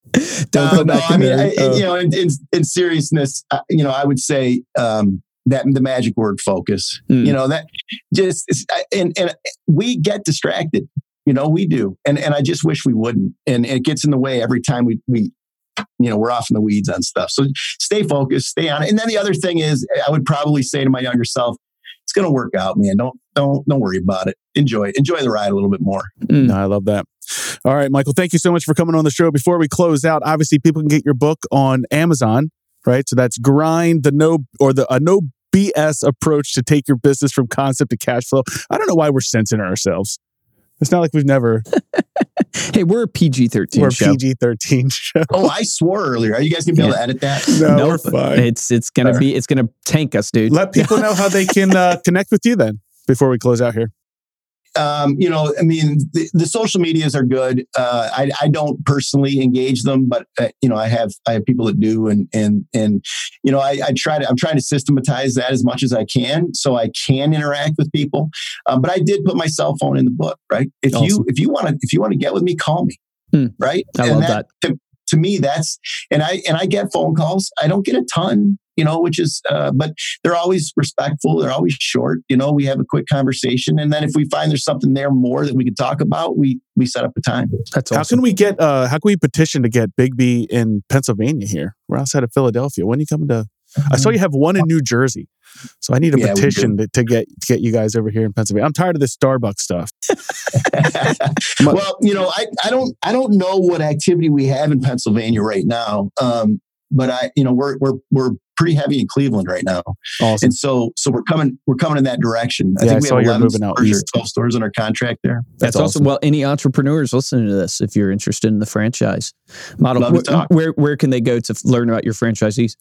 Don't 0.50 0.70
come 0.70 0.88
no, 0.88 0.96
back 0.96 1.12
I 1.12 1.18
mean, 1.18 1.38
me. 1.38 1.58
I, 1.58 1.74
you 1.74 1.84
know, 1.84 1.96
in, 1.96 2.14
in, 2.14 2.28
in 2.52 2.64
seriousness, 2.64 3.44
uh, 3.52 3.60
you 3.70 3.84
know, 3.84 3.92
I 3.92 4.06
would 4.06 4.20
say 4.20 4.64
um, 4.78 5.22
that 5.46 5.66
the 5.72 5.82
magic 5.82 6.16
word 6.18 6.42
focus. 6.42 7.02
Mm. 7.10 7.26
You 7.26 7.34
know, 7.34 7.48
that 7.48 7.66
just 8.14 8.46
I- 8.72 8.86
and 8.94 9.18
and 9.18 9.36
we 9.68 9.98
get 9.98 10.26
distracted. 10.26 10.88
You 11.26 11.34
know, 11.34 11.48
we 11.48 11.68
do, 11.68 11.98
and 12.06 12.18
and 12.20 12.34
I 12.34 12.42
just 12.42 12.64
wish 12.64 12.86
we 12.86 12.94
wouldn't. 12.94 13.34
And 13.46 13.66
it 13.66 13.84
gets 13.84 14.04
in 14.04 14.12
the 14.12 14.18
way 14.18 14.42
every 14.42 14.62
time 14.62 14.86
we 14.86 15.00
we. 15.08 15.32
You 16.00 16.10
know, 16.10 16.18
we're 16.18 16.32
off 16.32 16.48
in 16.52 16.56
the 16.56 16.62
weeds 16.62 16.90
on 16.90 17.02
stuff. 17.02 17.32
So 17.32 17.46
stay 17.80 18.04
focused, 18.04 18.50
stay 18.50 18.68
on 18.70 18.84
it. 18.84 18.90
And 18.90 19.00
then 19.00 19.08
the 19.08 19.18
other 19.18 19.34
thing 19.34 19.60
is, 19.60 19.88
I 20.06 20.12
would 20.12 20.26
probably 20.26 20.64
say 20.64 20.84
to 20.84 20.90
my 20.90 21.00
younger 21.00 21.24
self, 21.24 21.56
"It's 22.12 22.14
going 22.14 22.28
to 22.28 22.32
work 22.32 22.54
out, 22.56 22.76
man. 22.78 22.98
Don't 22.98 23.18
don't 23.36 23.68
don't 23.68 23.80
worry 23.80 23.98
about 23.98 24.28
it. 24.28 24.38
Enjoy. 24.56 24.92
Enjoy 24.96 25.22
the 25.22 25.32
ride 25.32 25.52
a 25.52 25.56
little 25.56 25.70
bit 25.70 25.82
more." 25.82 26.04
Mm. 26.26 26.48
No, 26.48 26.56
I 26.56 26.66
love 26.66 26.86
that. 26.86 27.06
All 27.64 27.76
right, 27.76 27.90
Michael, 27.90 28.14
thank 28.14 28.34
you 28.34 28.40
so 28.40 28.52
much 28.52 28.66
for 28.66 28.74
coming 28.74 28.96
on 28.96 29.06
the 29.06 29.12
show. 29.12 29.32
Before 29.32 29.58
we 29.58 29.68
close 29.68 30.04
out, 30.04 30.22
obviously 30.26 30.60
people 30.60 30.82
can 30.82 30.90
get 30.90 31.06
your 31.06 31.14
book 31.14 31.40
on 31.52 31.84
Amazon, 31.90 32.50
right? 32.86 33.08
So 33.08 33.16
that's 33.16 33.38
grind 33.38 34.04
the 34.04 34.12
no 34.12 34.40
or 34.60 34.74
the 34.74 34.92
a 34.94 35.00
no 35.00 35.22
BS 35.56 36.06
approach 36.06 36.54
to 36.54 36.62
take 36.62 36.88
your 36.88 36.98
business 36.98 37.32
from 37.32 37.48
concept 37.48 37.92
to 37.92 37.98
cash 37.98 38.26
flow. 38.26 38.44
I 38.70 38.78
don't 38.78 38.88
know 38.88 38.96
why 38.96 39.10
we're 39.10 39.22
censoring 39.22 39.62
ourselves. 39.62 40.20
It's 40.82 40.92
not 40.92 41.00
like 41.00 41.12
we've 41.14 41.26
never 41.26 41.64
Hey, 42.74 42.84
we're 42.84 43.04
a 43.04 43.08
PG 43.08 43.48
thirteen 43.50 43.82
we're 43.82 43.92
show. 43.92 44.12
PG 44.12 44.34
thirteen 44.42 44.90
show. 44.90 45.24
Oh, 45.32 45.48
I 45.48 45.62
swore 45.64 46.04
earlier. 46.06 46.34
Are 46.36 46.42
you 46.42 46.50
guys 46.50 46.66
gonna 46.66 46.76
be 46.76 46.82
able 46.84 46.94
to 46.94 47.02
edit 47.02 47.22
that? 47.22 47.48
No, 47.62 47.76
Nope. 47.78 47.88
we're 48.06 48.12
fine. 48.12 48.40
It's 48.40 48.72
it's 48.72 48.90
gonna 48.90 49.18
be 49.18 49.36
it's 49.36 49.48
gonna 49.48 49.70
tank 49.86 50.16
us, 50.16 50.32
dude. 50.32 50.52
Let 50.52 50.74
people 50.74 50.98
know 50.98 51.14
how 51.14 51.30
they 51.30 51.46
can 51.46 51.76
uh, 51.76 51.98
connect 52.06 52.32
with 52.32 52.42
you 52.46 52.56
then 52.56 52.80
before 53.08 53.30
we 53.30 53.38
close 53.38 53.62
out 53.62 53.74
here. 53.74 53.92
Um, 54.78 55.16
you 55.20 55.30
know, 55.30 55.54
I 55.60 55.64
mean, 55.64 55.98
the, 56.14 56.30
the 56.34 56.46
social 56.46 56.80
medias 56.80 57.14
are 57.16 57.24
good. 57.24 57.66
Uh, 57.78 58.10
I, 58.14 58.32
I 58.42 58.48
don't 58.48 58.84
personally 58.86 59.42
engage 59.42 59.84
them, 59.84 60.08
but 60.08 60.28
uh, 60.40 60.50
you 60.62 60.70
know, 60.70 60.76
I 60.76 60.88
have 60.88 61.12
I 61.28 61.34
have 61.34 61.46
people 61.46 61.66
that 61.66 61.80
do, 61.80 62.08
and 62.08 62.28
and 62.34 62.66
and 62.74 63.04
you 63.44 63.52
know, 63.52 63.60
I, 63.60 63.80
I 63.86 63.92
try 63.96 64.20
to 64.20 64.28
I'm 64.30 64.38
trying 64.38 64.56
to 64.56 64.62
systematize 64.62 65.34
that 65.36 65.52
as 65.52 65.64
much 65.64 65.84
as 65.84 65.94
I 65.94 66.06
can, 66.06 66.54
so 66.54 66.76
I 66.76 66.90
can 67.06 67.34
interact 67.34 67.74
with 67.78 67.92
people. 67.92 68.30
Um, 68.68 68.82
but 68.82 68.92
I 68.92 69.00
did 69.00 69.26
put 69.26 69.36
my 69.36 69.48
cell 69.48 69.76
phone 69.80 69.98
in 69.98 70.06
the 70.06 70.12
book, 70.12 70.40
right? 70.52 70.70
If 70.82 70.94
you 70.94 71.26
if 71.28 71.40
you 71.40 71.50
want 71.50 71.68
to 71.68 71.78
if 71.82 71.92
you 71.94 72.00
want 72.00 72.14
to 72.14 72.18
get 72.18 72.34
with 72.34 72.44
me, 72.44 72.56
call 72.56 72.86
me, 72.86 72.96
Hmm. 73.34 73.48
right? 73.60 73.86
I 74.00 74.08
And 74.08 74.20
love 74.20 74.28
that. 74.28 74.46
To, 74.66 74.80
to 75.08 75.18
me, 75.18 75.38
that's 75.38 75.78
and 76.10 76.24
I 76.24 76.42
and 76.48 76.56
I 76.56 76.66
get 76.66 76.88
phone 76.94 77.16
calls. 77.16 77.52
I 77.62 77.68
don't 77.68 77.86
get 77.86 77.96
a 77.96 78.06
ton, 78.14 78.58
you 78.76 78.84
know, 78.84 79.00
which 79.00 79.20
is, 79.20 79.42
uh, 79.50 79.72
but 79.72 79.94
they're 80.24 80.36
always 80.36 80.72
respectful. 80.76 81.40
They're 81.40 81.52
always 81.52 81.74
short. 81.74 82.20
You 82.30 82.38
know, 82.38 82.52
we 82.52 82.66
have 82.66 82.80
a 82.80 82.86
quick 82.86 83.08
conversation, 83.08 83.80
and 83.80 83.92
then 83.92 84.04
if 84.04 84.12
we 84.16 84.26
find 84.26 84.52
there's 84.52 84.64
something 84.64 84.94
there 84.94 85.12
more 85.12 85.46
that 85.46 85.56
we 85.56 85.64
can 85.64 85.76
talk 85.76 86.02
about, 86.02 86.38
we 86.38 86.60
we 86.76 86.86
set 86.86 87.04
up 87.04 87.12
a 87.18 87.22
time. 87.22 87.50
That's 87.74 87.90
How 87.92 88.04
can 88.04 88.22
we 88.22 88.34
get 88.34 88.60
uh 88.60 88.88
how 88.88 88.98
can 88.98 89.10
we 89.10 89.18
petition 89.18 89.64
to 89.64 89.70
get 89.70 89.96
Biggby 89.96 90.48
in 90.50 90.84
Pennsylvania 90.90 91.48
here? 91.48 91.76
We're 91.88 91.98
outside 91.98 92.24
of 92.24 92.32
Philadelphia. 92.34 92.86
When 92.86 93.00
are 93.00 93.02
you 93.02 93.08
coming 93.08 93.28
to 93.30 93.46
I 93.92 93.98
saw 93.98 94.10
you 94.10 94.20
have 94.20 94.34
one 94.34 94.56
in 94.56 94.64
New 94.66 94.82
Jersey. 94.82 95.28
So 95.80 95.94
I 95.94 96.00
need 96.00 96.14
a 96.14 96.20
Yeah, 96.20 96.34
petition 96.34 96.78
to, 96.78 96.88
to 96.90 97.04
get 97.04 97.28
to 97.28 97.48
get 97.48 97.62
you 97.62 97.72
guys 97.72 97.96
over 97.96 98.10
here 98.10 98.26
in 98.26 98.34
Pennsylvania. 98.34 98.66
I'm 98.66 98.74
tired 98.74 98.96
of 98.96 99.02
this 99.02 99.16
Starbucks 99.16 99.60
stuff. 99.60 99.92
well, 101.74 101.98
you 102.02 102.14
know, 102.14 102.30
I, 102.30 102.48
I 102.64 102.70
don't 102.70 102.96
I 103.04 103.12
don't 103.12 103.38
know 103.38 103.58
what 103.58 103.82
activity 103.82 104.30
we 104.30 104.46
have 104.48 104.72
in 104.72 104.82
Pennsylvania 104.82 105.42
right 105.42 105.66
now, 105.66 106.10
um, 106.20 106.62
but 106.90 107.10
I 107.10 107.32
you 107.36 107.44
know 107.44 107.54
we're 107.54 107.78
we're 107.80 107.94
we're 108.12 108.32
pretty 108.62 108.76
heavy 108.76 109.00
in 109.00 109.08
Cleveland 109.08 109.48
right 109.50 109.64
now, 109.66 109.82
Awesome. 110.22 110.48
and 110.48 110.54
so 110.54 110.92
so 110.96 111.12
we're 111.12 111.24
coming 111.24 111.58
we're 111.68 111.76
coming 111.76 111.98
in 111.98 112.04
that 112.06 112.20
direction. 112.22 112.76
I 112.80 112.84
Yeah, 112.86 112.90
think 112.92 113.02
we 113.04 113.08
saw 113.10 113.16
have 113.16 113.24
you're 113.24 113.32
11 113.34 113.44
moving 113.46 113.64
out 113.64 113.78
stores 113.78 114.00
or 114.02 114.06
12 114.14 114.28
stores 114.28 114.56
in 114.56 114.64
our 114.64 114.72
contract 114.72 115.20
there. 115.24 115.42
That's, 115.58 115.76
awesome. 115.76 116.04
Well, 116.04 116.20
any 116.22 116.46
entrepreneurs 116.46 117.14
listening 117.14 117.48
to 117.48 117.54
this, 117.54 117.82
if 117.82 117.96
you're 117.96 118.12
interested 118.12 118.48
in 118.50 118.60
the 118.60 118.66
franchise 118.66 119.34
model, 119.80 120.02
Love 120.04 120.24
wh- 120.28 120.52
where 120.52 120.72
where 120.72 120.96
can 120.98 121.10
they 121.10 121.22
go 121.22 121.40
to 121.40 121.56
learn 121.66 121.90
about 121.90 122.04
your 122.04 122.14
franchisees? 122.14 122.76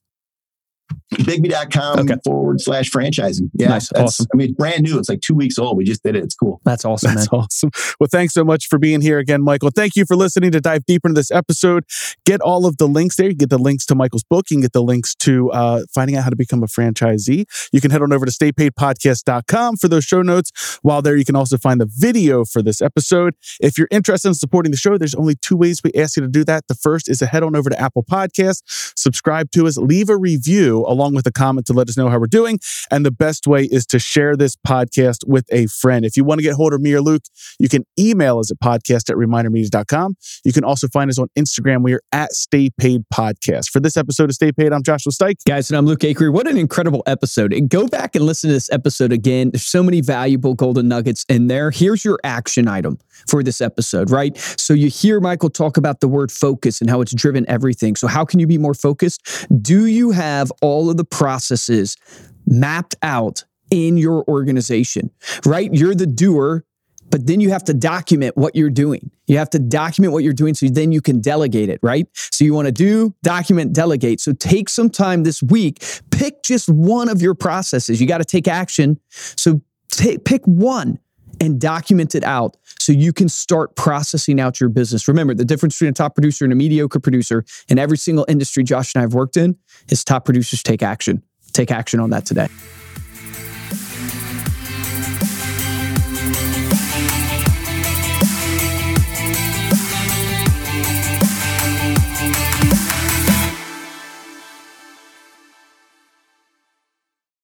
Biggby.com 1.14 2.01
Okay. 2.01 2.14
forward 2.24 2.61
slash 2.61 2.91
franchising. 2.91 3.51
Yeah, 3.55 3.68
Nice. 3.68 3.88
that's- 3.88 4.20
Awesome. 4.20 4.26
I 4.32 4.36
mean, 4.36 4.49
it's 4.51 4.57
brand 4.57 4.82
new. 4.82 4.99
It's 4.99 5.09
like 5.09 5.20
two 5.20 5.34
weeks 5.34 5.59
old. 5.59 5.76
We 5.76 5.84
just 5.84 6.03
did 6.03 6.16
it. 6.16 6.22
It's 6.24 6.34
cool. 6.34 6.61
That's 6.64 6.84
awesome, 6.84 7.14
That's 7.14 7.30
man. 7.32 7.41
awesome. 7.45 7.70
Well, 7.99 8.09
thanks 8.11 8.32
so 8.34 8.45
much 8.45 8.68
for 8.68 8.78
being 8.78 9.01
here 9.01 9.18
again, 9.18 9.43
Michael. 9.43 9.70
Thank 9.74 9.97
you 9.97 10.05
for 10.07 10.16
listening 10.16 10.51
to 10.53 10.61
dive 10.61 10.86
deeper 10.86 11.09
into 11.09 11.18
this 11.18 11.30
episode. 11.30 11.84
Get 12.24 12.41
all 12.41 12.64
of 12.66 12.76
the 12.78 12.86
links 12.86 13.16
there. 13.16 13.26
You 13.26 13.32
can 13.32 13.38
get 13.38 13.51
the 13.51 13.59
links 13.59 13.84
to 13.86 13.95
Michael's 13.95 14.24
book. 14.24 14.47
You 14.51 14.57
can 14.57 14.62
get 14.62 14.72
the 14.72 14.82
links 14.82 15.14
to 15.16 15.51
uh, 15.53 15.82
finding 15.95 16.16
out 16.16 16.24
how 16.24 16.30
to 16.30 16.36
become 16.36 16.62
a 16.62 16.66
franchisee. 16.66 17.45
You 17.72 17.80
can 17.80 17.91
head 17.91 18.03
on 18.03 18.12
over 18.12 18.24
to 18.24 18.32
staypaidpodcast.com 18.32 19.76
for 19.76 19.88
those 19.88 20.05
show 20.05 20.22
notes. 20.22 20.78
While 20.82 21.03
there, 21.03 21.16
you 21.16 21.24
can 21.24 21.36
also 21.36 21.59
find 21.59 21.80
the 21.80 21.88
video 21.91 22.45
for 22.45 22.62
this 22.62 22.80
episode. 22.80 23.34
If 23.61 23.76
you're 23.78 23.88
interested 23.91 24.28
in 24.28 24.34
supporting 24.34 24.70
the 24.70 24.78
show, 24.78 24.97
there's 24.97 25.14
only 25.14 25.34
two 25.34 25.57
ways 25.57 25.80
we 25.82 25.93
ask 25.95 26.16
you 26.16 26.22
to 26.22 26.28
do 26.28 26.45
that. 26.45 26.68
The 26.68 26.74
first 26.74 27.09
is 27.09 27.18
to 27.18 27.26
head 27.26 27.43
on 27.43 27.57
over 27.57 27.68
to 27.70 27.80
Apple 27.80 28.05
Podcasts, 28.05 28.62
subscribe 28.97 29.51
to 29.53 29.66
us, 29.66 29.76
leave 29.76 30.09
a 30.09 30.16
review 30.16 30.80
along 30.89 31.14
with 31.14 31.26
a 31.26 31.33
comment 31.33 31.66
to 31.66 31.72
let 31.72 31.89
us 31.89 31.97
know 31.97 32.09
how 32.09 32.18
we're 32.18 32.26
doing. 32.26 32.59
And 32.91 33.05
the 33.05 33.11
best 33.11 33.47
way 33.47 33.64
is 33.64 33.87
to 33.87 33.99
share 33.99 34.37
this 34.37 34.57
podcast 34.57 35.26
with 35.26 35.47
a 35.51 35.66
friend. 35.66 36.05
If 36.05 36.16
you 36.16 36.24
want 36.24 36.39
to 36.39 36.43
get 36.43 36.55
hold 36.55 36.72
of 36.72 36.81
me 36.81 36.93
or 36.95 37.01
Luke, 37.01 37.22
you 37.59 37.68
can 37.68 37.85
email 37.99 38.39
us 38.39 38.51
at 38.51 38.59
podcast 38.61 39.11
at 39.11 39.16
remindermedia.com. 39.16 40.16
You 40.45 40.53
can 40.53 40.64
also 40.64 40.89
find 40.89 41.11
us 41.11 41.18
on 41.18 41.28
Instagram. 41.37 41.83
We 41.83 41.95
are 41.95 42.03
at 42.12 42.33
Stay 42.33 42.70
Paid 42.70 43.05
Podcast. 43.12 43.70
For 43.70 43.81
this 43.81 43.97
episode 43.97 44.31
of 44.31 44.35
Stay 44.35 44.53
Paid, 44.53 44.72
I'm 44.72 44.83
Joshua 44.83 45.12
Steck. 45.12 45.37
Guys, 45.47 45.70
and 45.70 45.78
I'm 45.78 45.87
Luke 45.87 46.01
Acree. 46.01 46.33
What 46.33 46.47
an 46.47 46.59
incredible 46.59 47.03
episode. 47.07 47.53
And 47.53 47.68
go 47.68 47.89
back 47.89 48.14
and 48.14 48.24
listen 48.24 48.49
to 48.49 48.55
this 48.55 48.70
episode 48.70 49.12
again. 49.12 49.51
There's 49.51 49.66
so 49.66 49.83
many 49.83 50.01
valuable 50.01 50.55
golden 50.55 50.89
nuggets 50.89 51.24
in 51.28 51.47
there. 51.47 51.70
Here's 51.70 52.05
your 52.05 52.18
action 52.24 52.68
item 52.68 52.99
for 53.28 53.43
this 53.43 53.61
episode, 53.61 54.11
right? 54.11 54.37
So 54.57 54.74
you 54.74 54.89
hear 54.89 55.20
Michael 55.20 55.51
talk 55.51 55.76
about 55.76 56.01
the 56.01 56.09
word 56.09 56.33
focus 56.33 56.81
and 56.81 56.89
how 56.89 57.01
it's 57.01 57.14
driven 57.14 57.49
everything. 57.49 57.97
So 57.97 58.07
how 58.07 58.24
can 58.24 58.41
you 58.41 58.47
be 58.47 58.59
more 58.59 58.74
focused? 58.74 59.47
Do 59.62 59.87
you 59.87 60.11
have 60.11 60.53
all 60.71 60.89
of 60.89 60.97
the 60.97 61.05
processes 61.05 61.97
mapped 62.47 62.95
out 63.03 63.45
in 63.71 63.97
your 63.97 64.25
organization, 64.29 65.11
right? 65.45 65.73
You're 65.73 65.95
the 65.95 66.07
doer, 66.07 66.64
but 67.11 67.27
then 67.27 67.41
you 67.41 67.51
have 67.51 67.64
to 67.64 67.75
document 67.75 68.37
what 68.37 68.55
you're 68.55 68.71
doing. 68.71 69.11
You 69.27 69.39
have 69.39 69.51
to 69.51 69.59
document 69.59 70.12
what 70.12 70.25
you're 70.25 70.33
doing 70.33 70.55
so 70.55 70.66
then 70.68 70.93
you 70.93 71.01
can 71.01 71.21
delegate 71.21 71.68
it, 71.68 71.81
right? 71.83 72.07
So 72.14 72.45
you 72.45 72.55
want 72.55 72.66
to 72.66 72.73
do, 72.73 73.14
document, 73.23 73.73
delegate. 73.73 74.21
So 74.21 74.33
take 74.33 74.68
some 74.68 74.91
time 74.91 75.25
this 75.25 75.43
week, 75.43 75.85
pick 76.11 76.43
just 76.43 76.68
one 76.68 77.09
of 77.09 77.21
your 77.21 77.35
processes. 77.35 78.01
You 78.01 78.07
got 78.07 78.18
to 78.18 78.25
take 78.25 78.49
action. 78.49 78.99
So 79.11 79.61
take 79.91 80.25
pick 80.25 80.45
one 80.45 80.99
and 81.41 81.61
document 81.61 82.14
it 82.14 82.24
out 82.24 82.57
so 82.78 82.93
you 82.93 83.12
can 83.12 83.28
start 83.28 83.74
processing 83.76 84.41
out 84.41 84.61
your 84.61 84.68
business. 84.68 85.09
Remember, 85.09 85.34
the 85.34 85.45
difference 85.45 85.76
between 85.76 85.91
a 85.91 85.95
top 85.95 86.14
producer 86.14 86.45
and 86.45 86.53
a 86.53 86.57
mediocre 86.57 87.01
producer 87.01 87.45
in 87.68 87.78
every 87.78 87.97
single 87.97 88.26
industry 88.28 88.62
Josh 88.62 88.95
and 88.95 89.01
I 89.01 89.03
have 89.03 89.14
worked 89.14 89.36
in 89.36 89.57
is 89.88 90.05
top 90.05 90.24
producers 90.24 90.62
take 90.62 90.82
action. 90.82 91.22
Take 91.53 91.70
action 91.70 91.99
on 92.01 92.11
that 92.11 92.26
today. 92.26 92.49